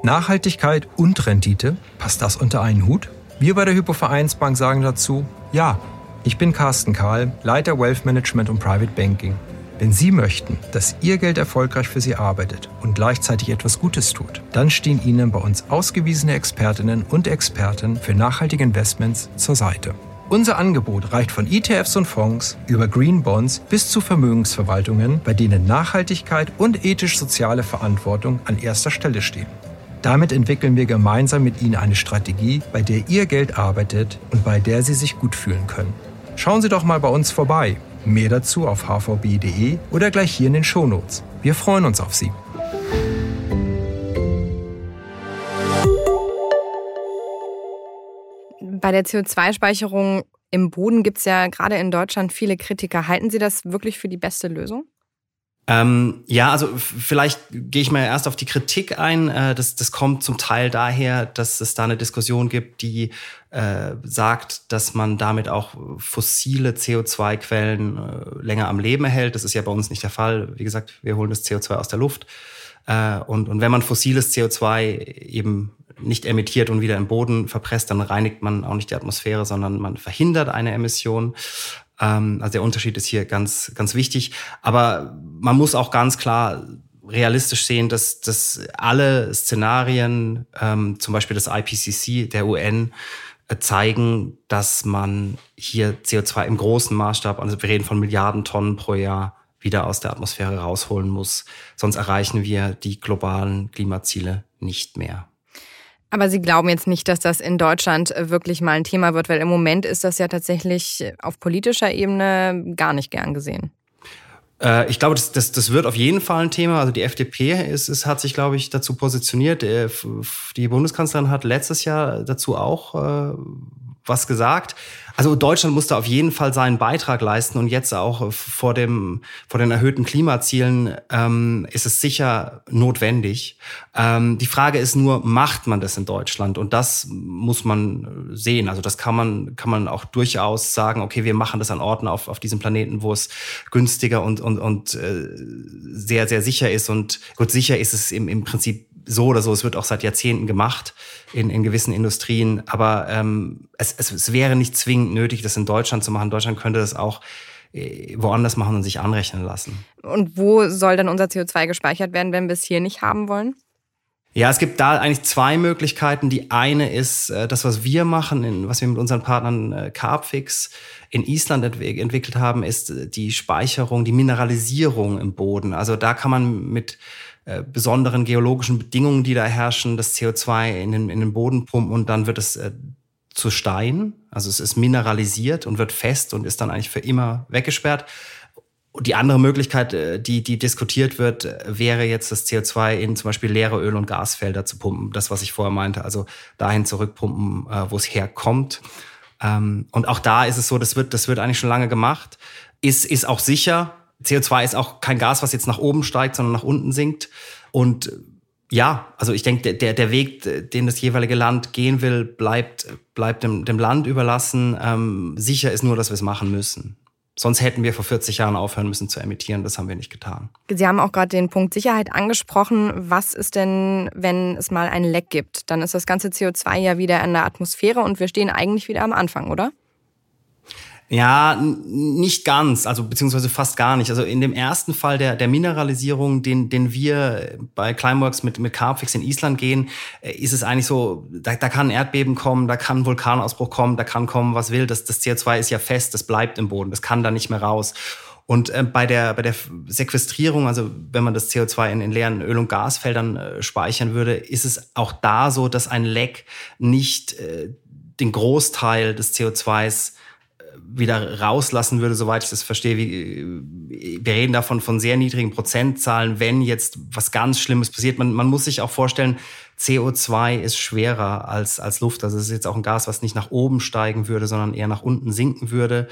Nachhaltigkeit 0.02 0.88
und 0.96 1.26
Rendite, 1.26 1.76
passt 1.98 2.22
das 2.22 2.36
unter 2.36 2.62
einen 2.62 2.86
Hut? 2.86 3.10
Wir 3.40 3.54
bei 3.54 3.64
der 3.64 3.74
Hypovereinsbank 3.74 4.56
sagen 4.56 4.82
dazu, 4.82 5.26
ja. 5.52 5.78
Ich 6.24 6.38
bin 6.38 6.52
Carsten 6.52 6.92
Kahl, 6.92 7.32
Leiter 7.42 7.78
Wealth 7.78 8.04
Management 8.04 8.48
und 8.48 8.58
Private 8.58 8.90
Banking. 8.96 9.34
Wenn 9.78 9.92
Sie 9.92 10.10
möchten, 10.10 10.56
dass 10.72 10.96
Ihr 11.02 11.18
Geld 11.18 11.36
erfolgreich 11.36 11.86
für 11.86 12.00
Sie 12.00 12.14
arbeitet 12.14 12.70
und 12.80 12.94
gleichzeitig 12.94 13.50
etwas 13.50 13.78
Gutes 13.78 14.14
tut, 14.14 14.40
dann 14.52 14.70
stehen 14.70 15.00
Ihnen 15.04 15.30
bei 15.30 15.38
uns 15.38 15.64
ausgewiesene 15.68 16.32
Expertinnen 16.32 17.02
und 17.02 17.26
Experten 17.26 17.96
für 17.96 18.14
nachhaltige 18.14 18.64
Investments 18.64 19.28
zur 19.36 19.54
Seite. 19.54 19.94
Unser 20.30 20.56
Angebot 20.58 21.12
reicht 21.12 21.30
von 21.30 21.46
ETFs 21.46 21.94
und 21.94 22.06
Fonds 22.06 22.56
über 22.66 22.88
Green 22.88 23.22
Bonds 23.22 23.60
bis 23.68 23.88
zu 23.88 24.00
Vermögensverwaltungen, 24.00 25.20
bei 25.22 25.34
denen 25.34 25.66
Nachhaltigkeit 25.66 26.52
und 26.56 26.84
ethisch-soziale 26.84 27.62
Verantwortung 27.62 28.40
an 28.46 28.58
erster 28.58 28.90
Stelle 28.90 29.20
stehen. 29.20 29.46
Damit 30.00 30.32
entwickeln 30.32 30.76
wir 30.76 30.86
gemeinsam 30.86 31.44
mit 31.44 31.60
Ihnen 31.60 31.76
eine 31.76 31.96
Strategie, 31.96 32.62
bei 32.72 32.80
der 32.80 33.08
Ihr 33.08 33.26
Geld 33.26 33.58
arbeitet 33.58 34.18
und 34.32 34.42
bei 34.42 34.58
der 34.58 34.82
Sie 34.82 34.94
sich 34.94 35.18
gut 35.18 35.34
fühlen 35.34 35.66
können. 35.66 35.92
Schauen 36.34 36.62
Sie 36.62 36.68
doch 36.68 36.82
mal 36.82 37.00
bei 37.00 37.08
uns 37.08 37.30
vorbei 37.30 37.76
Mehr 38.06 38.28
dazu 38.28 38.68
auf 38.68 38.88
hvb.de 38.88 39.78
oder 39.90 40.12
gleich 40.12 40.30
hier 40.32 40.46
in 40.46 40.52
den 40.52 40.64
Shownotes. 40.64 41.24
Wir 41.42 41.56
freuen 41.56 41.84
uns 41.84 42.00
auf 42.00 42.14
Sie. 42.14 42.30
Bei 48.60 48.92
der 48.92 49.04
CO2-Speicherung 49.04 50.22
im 50.52 50.70
Boden 50.70 51.02
gibt 51.02 51.18
es 51.18 51.24
ja 51.24 51.48
gerade 51.48 51.76
in 51.76 51.90
Deutschland 51.90 52.32
viele 52.32 52.56
Kritiker. 52.56 53.08
Halten 53.08 53.30
Sie 53.30 53.38
das 53.38 53.64
wirklich 53.64 53.98
für 53.98 54.08
die 54.08 54.16
beste 54.16 54.46
Lösung? 54.46 54.84
Ähm, 55.68 56.22
ja, 56.26 56.52
also 56.52 56.68
vielleicht 56.76 57.40
gehe 57.50 57.82
ich 57.82 57.90
mal 57.90 58.04
erst 58.04 58.28
auf 58.28 58.36
die 58.36 58.44
Kritik 58.44 59.00
ein. 59.00 59.28
Äh, 59.28 59.54
das, 59.54 59.74
das 59.74 59.90
kommt 59.90 60.22
zum 60.22 60.38
Teil 60.38 60.70
daher, 60.70 61.26
dass 61.26 61.60
es 61.60 61.74
da 61.74 61.84
eine 61.84 61.96
Diskussion 61.96 62.48
gibt, 62.48 62.82
die 62.82 63.10
äh, 63.50 63.96
sagt, 64.04 64.70
dass 64.70 64.94
man 64.94 65.18
damit 65.18 65.48
auch 65.48 65.74
fossile 65.98 66.70
CO2-Quellen 66.70 67.98
äh, 67.98 68.44
länger 68.44 68.68
am 68.68 68.78
Leben 68.78 69.04
erhält. 69.04 69.34
Das 69.34 69.42
ist 69.42 69.54
ja 69.54 69.62
bei 69.62 69.72
uns 69.72 69.90
nicht 69.90 70.04
der 70.04 70.10
Fall. 70.10 70.56
Wie 70.56 70.64
gesagt, 70.64 70.94
wir 71.02 71.16
holen 71.16 71.30
das 71.30 71.44
CO2 71.44 71.74
aus 71.74 71.88
der 71.88 71.98
Luft. 71.98 72.26
Äh, 72.86 73.18
und, 73.26 73.48
und 73.48 73.60
wenn 73.60 73.72
man 73.72 73.82
fossiles 73.82 74.32
CO2 74.36 75.04
eben 75.18 75.72
nicht 75.98 76.26
emittiert 76.26 76.70
und 76.70 76.80
wieder 76.80 76.96
im 76.96 77.08
Boden 77.08 77.48
verpresst, 77.48 77.90
dann 77.90 78.00
reinigt 78.00 78.42
man 78.42 78.64
auch 78.64 78.74
nicht 78.74 78.90
die 78.90 78.94
Atmosphäre, 78.94 79.44
sondern 79.44 79.80
man 79.80 79.96
verhindert 79.96 80.48
eine 80.48 80.72
Emission. 80.72 81.34
Ähm, 82.00 82.38
also 82.40 82.52
der 82.52 82.62
Unterschied 82.62 82.96
ist 82.96 83.06
hier 83.06 83.24
ganz, 83.24 83.72
ganz 83.74 83.94
wichtig. 83.94 84.32
Aber 84.62 85.18
man 85.22 85.56
muss 85.56 85.74
auch 85.74 85.90
ganz 85.90 86.18
klar 86.18 86.66
realistisch 87.06 87.64
sehen, 87.66 87.88
dass, 87.88 88.20
dass 88.20 88.60
alle 88.76 89.32
Szenarien, 89.32 90.46
ähm, 90.60 90.98
zum 90.98 91.12
Beispiel 91.12 91.34
das 91.34 91.46
IPCC 91.46 92.30
der 92.30 92.46
UN, 92.46 92.92
äh, 93.48 93.58
zeigen, 93.58 94.38
dass 94.48 94.84
man 94.84 95.38
hier 95.56 96.02
CO2 96.02 96.46
im 96.46 96.56
großen 96.56 96.96
Maßstab, 96.96 97.40
also 97.40 97.60
wir 97.62 97.68
reden 97.68 97.84
von 97.84 98.00
Milliarden 98.00 98.44
Tonnen 98.44 98.76
pro 98.76 98.94
Jahr, 98.94 99.36
wieder 99.60 99.86
aus 99.86 100.00
der 100.00 100.12
Atmosphäre 100.12 100.58
rausholen 100.58 101.08
muss. 101.08 101.44
Sonst 101.76 101.96
erreichen 101.96 102.44
wir 102.44 102.70
die 102.74 103.00
globalen 103.00 103.70
Klimaziele 103.72 104.44
nicht 104.60 104.96
mehr. 104.96 105.28
Aber 106.10 106.30
Sie 106.30 106.40
glauben 106.40 106.68
jetzt 106.68 106.86
nicht, 106.86 107.08
dass 107.08 107.18
das 107.18 107.40
in 107.40 107.58
Deutschland 107.58 108.14
äh, 108.14 108.30
wirklich 108.30 108.60
mal 108.60 108.72
ein 108.72 108.84
Thema 108.84 109.14
wird, 109.14 109.28
weil 109.28 109.40
im 109.40 109.48
Moment 109.48 109.84
ist 109.84 110.04
das 110.04 110.18
ja 110.18 110.28
tatsächlich 110.28 111.12
auf 111.20 111.40
politischer 111.40 111.92
Ebene 111.92 112.74
gar 112.76 112.92
nicht 112.92 113.10
gern 113.10 113.34
gesehen. 113.34 113.72
Äh, 114.62 114.88
ich 114.88 114.98
glaube, 114.98 115.14
das, 115.14 115.32
das, 115.32 115.52
das 115.52 115.72
wird 115.72 115.86
auf 115.86 115.96
jeden 115.96 116.20
Fall 116.20 116.44
ein 116.44 116.50
Thema. 116.50 116.80
Also 116.80 116.92
die 116.92 117.02
FDP 117.02 117.52
ist, 117.52 117.88
ist, 117.88 118.06
hat 118.06 118.20
sich, 118.20 118.34
glaube 118.34 118.56
ich, 118.56 118.70
dazu 118.70 118.94
positioniert. 118.94 119.62
Äh, 119.62 119.88
die 120.56 120.68
Bundeskanzlerin 120.68 121.30
hat 121.30 121.44
letztes 121.44 121.84
Jahr 121.84 122.22
dazu 122.22 122.56
auch 122.56 123.36
was 124.06 124.26
gesagt. 124.26 124.74
Also 125.16 125.34
Deutschland 125.34 125.74
musste 125.74 125.96
auf 125.96 126.06
jeden 126.06 126.30
Fall 126.30 126.52
seinen 126.52 126.76
Beitrag 126.76 127.22
leisten 127.22 127.58
und 127.58 127.68
jetzt 127.68 127.94
auch 127.94 128.30
vor 128.32 128.74
dem 128.74 129.22
vor 129.48 129.58
den 129.58 129.70
erhöhten 129.70 130.04
Klimazielen 130.04 130.94
ähm, 131.10 131.66
ist 131.70 131.86
es 131.86 132.02
sicher 132.02 132.62
notwendig. 132.68 133.58
Ähm, 133.94 134.36
die 134.36 134.46
Frage 134.46 134.78
ist 134.78 134.94
nur, 134.94 135.24
macht 135.24 135.66
man 135.66 135.80
das 135.80 135.96
in 135.96 136.04
Deutschland? 136.04 136.58
Und 136.58 136.74
das 136.74 137.06
muss 137.08 137.64
man 137.64 138.28
sehen. 138.32 138.68
Also 138.68 138.82
das 138.82 138.98
kann 138.98 139.14
man 139.14 139.56
kann 139.56 139.70
man 139.70 139.88
auch 139.88 140.04
durchaus 140.04 140.74
sagen. 140.74 141.00
Okay, 141.00 141.24
wir 141.24 141.34
machen 141.34 141.60
das 141.60 141.70
an 141.70 141.80
Orten 141.80 142.08
auf 142.08 142.28
auf 142.28 142.38
diesem 142.38 142.58
Planeten, 142.58 143.00
wo 143.00 143.14
es 143.14 143.30
günstiger 143.70 144.22
und 144.22 144.40
und 144.40 144.58
und 144.58 144.94
äh, 144.94 145.28
sehr 145.94 146.28
sehr 146.28 146.42
sicher 146.42 146.70
ist. 146.70 146.90
Und 146.90 147.20
gut 147.36 147.50
sicher 147.50 147.78
ist 147.78 147.94
es 147.94 148.12
im 148.12 148.28
im 148.28 148.44
Prinzip 148.44 148.86
so 149.06 149.26
oder 149.26 149.40
so, 149.40 149.52
es 149.52 149.64
wird 149.64 149.76
auch 149.76 149.84
seit 149.84 150.02
Jahrzehnten 150.02 150.46
gemacht 150.46 150.94
in, 151.32 151.48
in 151.50 151.62
gewissen 151.62 151.94
Industrien, 151.94 152.62
aber 152.66 153.06
ähm, 153.08 153.68
es, 153.78 153.94
es, 153.96 154.10
es 154.10 154.32
wäre 154.32 154.56
nicht 154.56 154.76
zwingend 154.76 155.14
nötig, 155.14 155.42
das 155.42 155.56
in 155.56 155.64
Deutschland 155.64 156.04
zu 156.04 156.10
machen. 156.10 156.30
Deutschland 156.30 156.58
könnte 156.58 156.80
das 156.80 156.94
auch 156.94 157.20
äh, 157.72 158.14
woanders 158.18 158.56
machen 158.56 158.76
und 158.76 158.82
sich 158.82 159.00
anrechnen 159.00 159.44
lassen. 159.44 159.84
Und 160.02 160.36
wo 160.36 160.68
soll 160.68 160.96
dann 160.96 161.08
unser 161.08 161.24
CO2 161.24 161.66
gespeichert 161.66 162.12
werden, 162.12 162.32
wenn 162.32 162.48
wir 162.48 162.54
es 162.54 162.64
hier 162.64 162.80
nicht 162.80 163.02
haben 163.02 163.28
wollen? 163.28 163.54
Ja, 164.36 164.50
es 164.50 164.58
gibt 164.58 164.80
da 164.80 164.98
eigentlich 164.98 165.22
zwei 165.22 165.56
Möglichkeiten. 165.56 166.28
Die 166.28 166.50
eine 166.50 166.92
ist 166.92 167.30
äh, 167.30 167.48
das, 167.48 167.64
was 167.64 167.84
wir 167.84 168.04
machen, 168.04 168.68
was 168.68 168.82
wir 168.82 168.88
mit 168.88 168.98
unseren 168.98 169.22
Partnern 169.22 169.72
äh, 169.72 169.90
Carbfix 169.90 170.68
in 171.08 171.24
Island 171.24 171.64
entwickelt 171.64 172.36
haben, 172.36 172.62
ist 172.62 172.92
die 173.16 173.32
Speicherung, 173.32 174.04
die 174.04 174.12
Mineralisierung 174.12 175.18
im 175.18 175.34
Boden. 175.34 175.72
Also 175.72 175.96
da 175.96 176.12
kann 176.12 176.30
man 176.30 176.68
mit 176.68 176.98
äh, 177.46 177.62
besonderen 177.62 178.26
geologischen 178.26 178.78
Bedingungen, 178.78 179.24
die 179.24 179.32
da 179.32 179.46
herrschen, 179.46 179.96
das 179.96 180.14
CO2 180.14 180.82
in 180.82 180.92
den, 180.92 181.08
in 181.08 181.20
den 181.20 181.32
Boden 181.32 181.64
pumpen 181.64 181.90
und 181.90 182.10
dann 182.10 182.26
wird 182.26 182.36
es 182.36 182.56
äh, 182.56 182.72
zu 183.32 183.50
Stein. 183.50 184.12
Also 184.30 184.50
es 184.50 184.60
ist 184.60 184.76
mineralisiert 184.76 185.66
und 185.66 185.78
wird 185.78 185.92
fest 185.92 186.34
und 186.34 186.44
ist 186.44 186.60
dann 186.60 186.70
eigentlich 186.70 186.90
für 186.90 187.00
immer 187.00 187.46
weggesperrt. 187.48 188.04
Die 189.00 189.14
andere 189.14 189.38
Möglichkeit, 189.38 189.94
äh, 189.94 190.20
die, 190.20 190.42
die 190.42 190.58
diskutiert 190.58 191.18
wird, 191.18 191.44
äh, 191.44 191.64
wäre 191.66 192.04
jetzt 192.04 192.32
das 192.32 192.46
CO2 192.46 192.96
in 192.96 193.16
zum 193.16 193.28
Beispiel 193.28 193.50
leere 193.50 193.80
Öl- 193.80 193.96
und 193.96 194.06
Gasfelder 194.06 194.64
zu 194.64 194.78
pumpen. 194.78 195.12
Das, 195.12 195.30
was 195.30 195.42
ich 195.42 195.52
vorher 195.52 195.72
meinte, 195.72 196.04
also 196.04 196.26
dahin 196.58 196.84
zurückpumpen, 196.84 197.66
wo 197.90 197.96
es 197.96 198.04
herkommt. 198.04 198.80
Ähm, 199.42 199.86
und 199.92 200.08
auch 200.08 200.18
da 200.18 200.44
ist 200.44 200.56
es 200.56 200.68
so, 200.68 200.78
das 200.78 200.96
wird, 200.96 201.14
das 201.14 201.28
wird 201.28 201.38
eigentlich 201.38 201.58
schon 201.58 201.68
lange 201.68 201.88
gemacht. 201.88 202.38
Ist, 202.80 203.04
ist 203.04 203.26
auch 203.26 203.38
sicher, 203.38 203.94
CO2 204.24 204.64
ist 204.64 204.74
auch 204.74 205.00
kein 205.00 205.18
Gas, 205.18 205.42
was 205.42 205.52
jetzt 205.52 205.66
nach 205.66 205.78
oben 205.78 206.02
steigt, 206.02 206.36
sondern 206.36 206.52
nach 206.52 206.62
unten 206.62 206.92
sinkt. 206.92 207.28
Und 207.70 208.12
ja, 208.70 209.12
also 209.18 209.32
ich 209.32 209.42
denke, 209.42 209.74
der, 209.74 209.94
der 209.94 210.10
Weg, 210.10 210.70
den 210.72 210.86
das 210.86 211.00
jeweilige 211.00 211.34
Land 211.34 211.72
gehen 211.72 212.02
will, 212.02 212.24
bleibt, 212.24 212.86
bleibt 213.14 213.44
dem, 213.44 213.64
dem 213.64 213.78
Land 213.78 214.06
überlassen. 214.06 214.76
Ähm, 214.80 215.34
sicher 215.36 215.70
ist 215.70 215.84
nur, 215.84 215.96
dass 215.96 216.10
wir 216.10 216.14
es 216.14 216.22
machen 216.22 216.50
müssen. 216.50 216.96
Sonst 217.38 217.60
hätten 217.60 217.82
wir 217.82 217.92
vor 217.92 218.04
40 218.04 218.38
Jahren 218.38 218.56
aufhören 218.56 218.88
müssen 218.88 219.10
zu 219.10 219.20
emittieren. 219.20 219.62
Das 219.62 219.76
haben 219.76 219.88
wir 219.88 219.96
nicht 219.96 220.10
getan. 220.10 220.48
Sie 220.70 220.86
haben 220.86 220.98
auch 220.98 221.12
gerade 221.12 221.28
den 221.28 221.50
Punkt 221.50 221.74
Sicherheit 221.74 222.12
angesprochen. 222.12 222.92
Was 222.96 223.34
ist 223.34 223.54
denn, 223.56 224.08
wenn 224.14 224.56
es 224.56 224.70
mal 224.70 224.88
ein 224.88 225.04
Leck 225.04 225.28
gibt? 225.28 225.70
Dann 225.70 225.82
ist 225.82 225.94
das 225.94 226.06
ganze 226.06 226.28
CO2 226.28 226.78
ja 226.78 226.96
wieder 226.96 227.22
in 227.22 227.34
der 227.34 227.44
Atmosphäre 227.44 228.00
und 228.00 228.20
wir 228.20 228.28
stehen 228.28 228.48
eigentlich 228.48 228.88
wieder 228.88 229.02
am 229.02 229.12
Anfang, 229.12 229.50
oder? 229.50 229.70
Ja, 231.08 231.56
nicht 231.60 232.44
ganz, 232.44 232.84
also 232.84 233.04
beziehungsweise 233.04 233.48
fast 233.48 233.76
gar 233.76 233.96
nicht. 233.96 234.10
Also 234.10 234.24
in 234.24 234.40
dem 234.40 234.52
ersten 234.52 234.92
Fall 234.92 235.18
der, 235.18 235.36
der 235.36 235.46
Mineralisierung, 235.46 236.42
den, 236.42 236.68
den 236.68 236.92
wir 236.92 237.58
bei 237.76 237.94
Climeworks 237.94 238.42
mit, 238.42 238.58
mit 238.58 238.72
Carpfix 238.72 239.14
in 239.14 239.22
Island 239.22 239.56
gehen, 239.58 239.88
äh, 240.20 240.32
ist 240.32 240.52
es 240.52 240.64
eigentlich 240.64 240.86
so, 240.86 241.28
da, 241.30 241.54
da 241.54 241.68
kann 241.68 241.88
ein 241.88 241.90
Erdbeben 241.90 242.34
kommen, 242.34 242.66
da 242.66 242.76
kann 242.76 242.98
ein 242.98 243.06
Vulkanausbruch 243.06 243.70
kommen, 243.70 243.96
da 243.96 244.02
kann 244.02 244.26
kommen, 244.26 244.56
was 244.56 244.72
will. 244.72 244.88
Das, 244.88 245.04
das 245.04 245.20
CO2 245.20 245.60
ist 245.60 245.70
ja 245.70 245.78
fest, 245.78 246.12
das 246.12 246.24
bleibt 246.24 246.58
im 246.58 246.68
Boden, 246.68 246.90
das 246.90 247.02
kann 247.02 247.22
da 247.22 247.30
nicht 247.30 247.50
mehr 247.50 247.62
raus. 247.62 247.94
Und 248.46 248.70
äh, 248.70 248.82
bei, 248.82 249.06
der, 249.06 249.34
bei 249.34 249.42
der 249.42 249.54
Sequestrierung, 249.86 250.66
also 250.66 250.90
wenn 251.12 251.22
man 251.22 251.34
das 251.34 251.52
CO2 251.52 251.92
in, 251.92 252.00
in 252.00 252.10
leeren 252.10 252.42
Öl- 252.42 252.58
und 252.58 252.68
Gasfeldern 252.68 253.36
äh, 253.36 253.62
speichern 253.62 254.14
würde, 254.14 254.34
ist 254.34 254.64
es 254.64 254.90
auch 254.94 255.12
da 255.12 255.52
so, 255.52 255.68
dass 255.68 255.86
ein 255.86 256.04
Leck 256.04 256.46
nicht 256.78 257.34
äh, 257.34 257.70
den 258.18 258.32
Großteil 258.32 259.14
des 259.14 259.34
CO2s 259.34 260.14
wieder 260.98 261.40
rauslassen 261.40 262.00
würde, 262.00 262.14
soweit 262.14 262.44
ich 262.44 262.50
das 262.50 262.62
verstehe. 262.62 262.96
Wir 262.96 264.32
reden 264.32 264.52
davon 264.52 264.80
von 264.80 264.98
sehr 264.98 265.16
niedrigen 265.16 265.50
Prozentzahlen, 265.50 266.40
wenn 266.40 266.62
jetzt 266.62 266.98
was 267.12 267.30
ganz 267.32 267.60
Schlimmes 267.60 267.90
passiert. 267.90 268.18
Man, 268.18 268.32
man 268.32 268.46
muss 268.46 268.64
sich 268.64 268.80
auch 268.80 268.90
vorstellen, 268.90 269.38
CO2 269.78 270.58
ist 270.58 270.78
schwerer 270.78 271.48
als, 271.48 271.80
als 271.80 272.00
Luft. 272.00 272.24
Also 272.24 272.38
es 272.38 272.44
ist 272.44 272.50
jetzt 272.50 272.66
auch 272.66 272.76
ein 272.76 272.82
Gas, 272.82 273.08
was 273.08 273.20
nicht 273.20 273.34
nach 273.34 273.50
oben 273.50 273.80
steigen 273.80 274.26
würde, 274.28 274.46
sondern 274.46 274.72
eher 274.72 274.88
nach 274.88 275.02
unten 275.02 275.32
sinken 275.32 275.70
würde. 275.70 276.08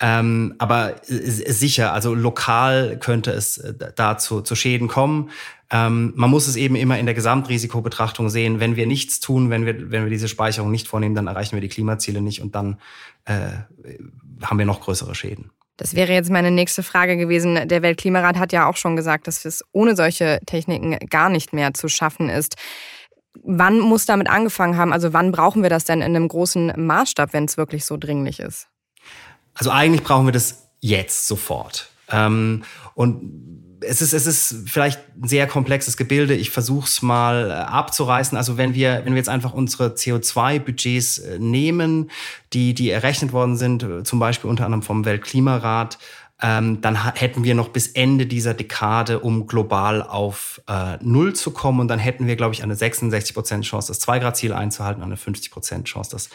Ähm, 0.00 0.56
aber 0.58 0.96
sicher, 1.06 1.92
also 1.92 2.14
lokal 2.14 2.98
könnte 2.98 3.30
es 3.30 3.58
äh, 3.58 3.74
dazu 3.94 4.40
zu 4.40 4.56
Schäden 4.56 4.88
kommen. 4.88 5.30
Ähm, 5.74 6.12
man 6.14 6.30
muss 6.30 6.46
es 6.46 6.54
eben 6.54 6.76
immer 6.76 7.00
in 7.00 7.06
der 7.06 7.16
Gesamtrisikobetrachtung 7.16 8.30
sehen. 8.30 8.60
Wenn 8.60 8.76
wir 8.76 8.86
nichts 8.86 9.18
tun, 9.18 9.50
wenn 9.50 9.66
wir, 9.66 9.90
wenn 9.90 10.04
wir 10.04 10.10
diese 10.10 10.28
Speicherung 10.28 10.70
nicht 10.70 10.86
vornehmen, 10.86 11.16
dann 11.16 11.26
erreichen 11.26 11.56
wir 11.56 11.60
die 11.60 11.68
Klimaziele 11.68 12.20
nicht 12.22 12.40
und 12.40 12.54
dann 12.54 12.78
äh, 13.24 13.48
haben 14.40 14.58
wir 14.58 14.66
noch 14.66 14.82
größere 14.82 15.16
Schäden. 15.16 15.50
Das 15.76 15.96
wäre 15.96 16.12
jetzt 16.12 16.30
meine 16.30 16.52
nächste 16.52 16.84
Frage 16.84 17.16
gewesen. 17.16 17.66
Der 17.66 17.82
Weltklimarat 17.82 18.38
hat 18.38 18.52
ja 18.52 18.68
auch 18.68 18.76
schon 18.76 18.94
gesagt, 18.94 19.26
dass 19.26 19.44
es 19.44 19.64
ohne 19.72 19.96
solche 19.96 20.38
Techniken 20.46 20.96
gar 21.10 21.28
nicht 21.28 21.52
mehr 21.52 21.74
zu 21.74 21.88
schaffen 21.88 22.28
ist. 22.28 22.54
Wann 23.42 23.80
muss 23.80 24.06
damit 24.06 24.28
angefangen 24.28 24.76
haben? 24.76 24.92
Also 24.92 25.12
wann 25.12 25.32
brauchen 25.32 25.64
wir 25.64 25.70
das 25.70 25.82
denn 25.82 26.02
in 26.02 26.14
einem 26.14 26.28
großen 26.28 26.72
Maßstab, 26.76 27.32
wenn 27.32 27.46
es 27.46 27.56
wirklich 27.56 27.84
so 27.84 27.96
dringlich 27.96 28.38
ist? 28.38 28.68
Also 29.54 29.72
eigentlich 29.72 30.04
brauchen 30.04 30.26
wir 30.26 30.32
das 30.32 30.68
jetzt 30.80 31.26
sofort. 31.26 31.90
Ähm, 32.12 32.62
und 32.94 33.64
es 33.86 34.02
ist, 34.02 34.12
es 34.12 34.26
ist 34.26 34.68
vielleicht 34.68 35.00
ein 35.20 35.28
sehr 35.28 35.46
komplexes 35.46 35.96
Gebilde. 35.96 36.34
Ich 36.34 36.50
versuche 36.50 36.86
es 36.86 37.02
mal 37.02 37.50
äh, 37.50 37.54
abzureißen. 37.54 38.36
Also 38.36 38.56
wenn 38.56 38.74
wir, 38.74 39.02
wenn 39.04 39.12
wir 39.14 39.18
jetzt 39.18 39.28
einfach 39.28 39.52
unsere 39.52 39.90
CO2-Budgets 39.90 41.18
äh, 41.18 41.38
nehmen, 41.38 42.10
die, 42.52 42.74
die 42.74 42.90
errechnet 42.90 43.32
worden 43.32 43.56
sind, 43.56 43.82
äh, 43.82 44.02
zum 44.02 44.18
Beispiel 44.18 44.50
unter 44.50 44.64
anderem 44.64 44.82
vom 44.82 45.04
Weltklimarat, 45.04 45.98
ähm, 46.42 46.80
dann 46.80 47.14
hätten 47.14 47.44
wir 47.44 47.54
noch 47.54 47.68
bis 47.68 47.88
Ende 47.88 48.26
dieser 48.26 48.54
Dekade, 48.54 49.20
um 49.20 49.46
global 49.46 50.02
auf 50.02 50.60
äh, 50.68 50.98
Null 51.00 51.34
zu 51.34 51.52
kommen. 51.52 51.80
Und 51.80 51.88
dann 51.88 51.98
hätten 51.98 52.26
wir, 52.26 52.36
glaube 52.36 52.54
ich, 52.54 52.62
eine 52.62 52.74
66% 52.74 53.62
Chance, 53.62 53.88
das 53.88 54.06
2-Grad-Ziel 54.06 54.52
einzuhalten 54.52 55.02
eine 55.02 55.16
50% 55.16 55.84
Chance, 55.84 56.10
das 56.10 56.30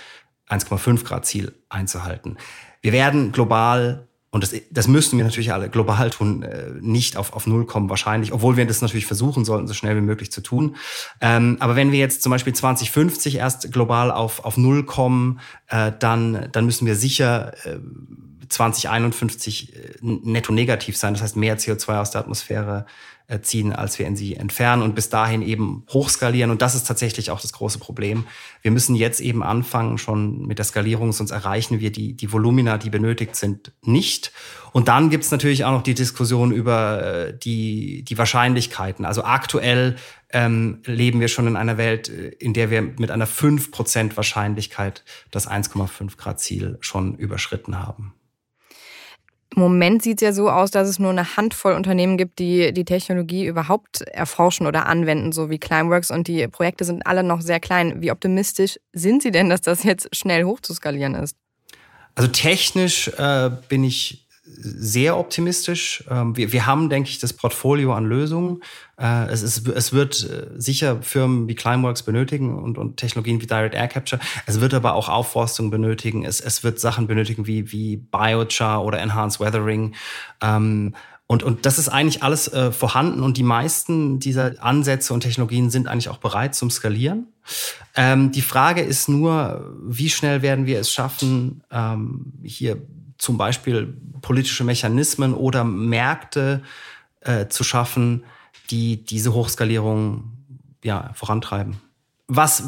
1,5 0.49 1.03
Grad 1.03 1.25
Ziel 1.25 1.53
einzuhalten. 1.69 2.37
Wir 2.81 2.93
werden 2.93 3.31
global 3.31 4.08
und 4.31 4.43
das, 4.43 4.53
das 4.69 4.87
müssen 4.87 5.17
wir 5.17 5.25
natürlich 5.25 5.53
alle 5.53 5.69
global 5.69 6.11
tun, 6.11 6.43
äh, 6.43 6.71
nicht 6.81 7.17
auf, 7.17 7.33
auf 7.33 7.47
Null 7.47 7.65
kommen 7.65 7.89
wahrscheinlich, 7.89 8.31
obwohl 8.31 8.57
wir 8.57 8.67
das 8.67 8.81
natürlich 8.81 9.07
versuchen 9.07 9.43
sollten, 9.43 9.67
so 9.67 9.73
schnell 9.73 9.95
wie 9.95 10.01
möglich 10.01 10.31
zu 10.31 10.41
tun. 10.41 10.75
Ähm, 11.19 11.57
aber 11.59 11.75
wenn 11.75 11.91
wir 11.91 11.99
jetzt 11.99 12.21
zum 12.21 12.29
Beispiel 12.31 12.53
2050 12.53 13.35
erst 13.35 13.71
global 13.71 14.11
auf, 14.11 14.45
auf 14.45 14.55
Null 14.57 14.83
kommen, 14.83 15.39
äh, 15.67 15.91
dann, 15.97 16.49
dann 16.51 16.65
müssen 16.65 16.85
wir 16.85 16.95
sicher 16.95 17.53
äh, 17.65 17.79
2051 18.49 19.75
äh, 19.75 19.79
netto 20.01 20.53
negativ 20.53 20.95
sein, 20.95 21.13
das 21.13 21.23
heißt 21.23 21.35
mehr 21.35 21.57
CO2 21.57 21.99
aus 21.99 22.11
der 22.11 22.21
Atmosphäre 22.21 22.85
ziehen, 23.41 23.73
als 23.73 23.99
wir 23.99 24.07
in 24.07 24.15
sie 24.15 24.35
entfernen 24.35 24.81
und 24.81 24.95
bis 24.95 25.09
dahin 25.09 25.41
eben 25.41 25.83
hochskalieren. 25.89 26.51
Und 26.51 26.61
das 26.61 26.75
ist 26.75 26.87
tatsächlich 26.87 27.29
auch 27.31 27.39
das 27.39 27.53
große 27.53 27.77
Problem. 27.77 28.25
Wir 28.61 28.71
müssen 28.71 28.95
jetzt 28.95 29.19
eben 29.19 29.43
anfangen 29.43 29.97
schon 29.97 30.45
mit 30.47 30.57
der 30.57 30.65
Skalierung, 30.65 31.11
sonst 31.11 31.31
erreichen 31.31 31.79
wir 31.79 31.91
die, 31.91 32.13
die 32.13 32.31
Volumina, 32.31 32.77
die 32.77 32.89
benötigt 32.89 33.35
sind, 33.35 33.71
nicht. 33.83 34.31
Und 34.71 34.87
dann 34.87 35.09
gibt's 35.09 35.31
natürlich 35.31 35.65
auch 35.65 35.71
noch 35.71 35.83
die 35.83 35.93
Diskussion 35.93 36.51
über 36.51 37.03
äh, 37.03 37.37
die, 37.37 38.03
die 38.03 38.17
Wahrscheinlichkeiten. 38.17 39.05
Also 39.05 39.23
aktuell 39.23 39.95
ähm, 40.31 40.81
leben 40.85 41.19
wir 41.19 41.27
schon 41.27 41.47
in 41.47 41.55
einer 41.55 41.77
Welt, 41.77 42.09
äh, 42.09 42.29
in 42.39 42.53
der 42.53 42.69
wir 42.69 42.81
mit 42.81 43.11
einer 43.11 43.27
5% 43.27 44.15
Wahrscheinlichkeit 44.15 45.03
das 45.31 45.49
1,5 45.49 46.17
Grad 46.17 46.39
Ziel 46.39 46.77
schon 46.81 47.15
überschritten 47.15 47.79
haben. 47.79 48.13
Im 49.59 49.63
Moment 49.63 50.01
sieht 50.01 50.21
es 50.21 50.25
ja 50.25 50.31
so 50.31 50.49
aus, 50.49 50.71
dass 50.71 50.87
es 50.87 50.99
nur 50.99 51.09
eine 51.09 51.35
Handvoll 51.35 51.73
Unternehmen 51.73 52.17
gibt, 52.17 52.39
die 52.39 52.71
die 52.71 52.85
Technologie 52.85 53.45
überhaupt 53.45 53.99
erforschen 54.03 54.67
oder 54.67 54.85
anwenden, 54.85 55.33
so 55.33 55.49
wie 55.49 55.59
Climeworks. 55.59 56.11
Und 56.11 56.29
die 56.29 56.47
Projekte 56.47 56.85
sind 56.85 57.05
alle 57.05 57.23
noch 57.23 57.41
sehr 57.41 57.59
klein. 57.59 58.01
Wie 58.01 58.09
optimistisch 58.09 58.79
sind 58.93 59.21
Sie 59.21 59.31
denn, 59.31 59.49
dass 59.49 59.59
das 59.59 59.83
jetzt 59.83 60.15
schnell 60.15 60.45
hochzuskalieren 60.45 61.13
ist? 61.13 61.35
Also 62.15 62.31
technisch 62.31 63.09
äh, 63.17 63.51
bin 63.67 63.83
ich 63.83 64.28
sehr 64.61 65.17
optimistisch. 65.17 66.03
Ähm, 66.09 66.35
wir, 66.35 66.51
wir 66.51 66.65
haben, 66.65 66.89
denke 66.89 67.09
ich, 67.09 67.19
das 67.19 67.33
Portfolio 67.33 67.93
an 67.93 68.05
Lösungen. 68.05 68.61
Äh, 68.97 69.27
es, 69.27 69.41
ist, 69.41 69.67
es 69.67 69.93
wird 69.93 70.23
äh, 70.23 70.47
sicher 70.59 71.01
Firmen 71.01 71.47
wie 71.47 71.55
Climeworks 71.55 72.03
benötigen 72.03 72.57
und, 72.57 72.77
und 72.77 72.97
Technologien 72.97 73.41
wie 73.41 73.47
Direct 73.47 73.75
Air 73.75 73.87
Capture. 73.87 74.21
Es 74.45 74.59
wird 74.59 74.73
aber 74.73 74.93
auch 74.93 75.09
Aufforstung 75.09 75.69
benötigen. 75.69 76.25
Es, 76.25 76.41
es 76.41 76.63
wird 76.63 76.79
Sachen 76.79 77.07
benötigen 77.07 77.47
wie, 77.47 77.71
wie 77.71 77.97
Biochar 77.97 78.83
oder 78.83 78.99
Enhanced 78.99 79.39
Weathering. 79.39 79.95
Ähm, 80.41 80.93
und, 81.31 81.43
und 81.43 81.67
das 81.67 81.77
ist 81.77 81.89
eigentlich 81.89 82.23
alles 82.23 82.51
äh, 82.51 82.71
vorhanden 82.71 83.21
und 83.21 83.37
die 83.37 83.43
meisten 83.43 84.19
dieser 84.19 84.63
Ansätze 84.63 85.13
und 85.13 85.21
Technologien 85.21 85.69
sind 85.69 85.87
eigentlich 85.87 86.09
auch 86.09 86.17
bereit 86.17 86.55
zum 86.55 86.71
Skalieren. 86.71 87.27
Ähm, 87.95 88.31
die 88.31 88.41
Frage 88.41 88.81
ist 88.81 89.09
nur, 89.09 89.77
wie 89.83 90.09
schnell 90.09 90.41
werden 90.41 90.65
wir 90.65 90.79
es 90.79 90.91
schaffen, 90.91 91.61
ähm, 91.69 92.33
hier 92.43 92.81
zum 93.19 93.37
Beispiel 93.37 93.95
politische 94.21 94.63
Mechanismen 94.63 95.35
oder 95.35 95.63
Märkte 95.63 96.63
äh, 97.21 97.47
zu 97.47 97.63
schaffen, 97.63 98.23
die 98.71 99.03
diese 99.03 99.33
Hochskalierung 99.33 100.31
ja, 100.83 101.11
vorantreiben. 101.13 101.77
Was, 102.27 102.63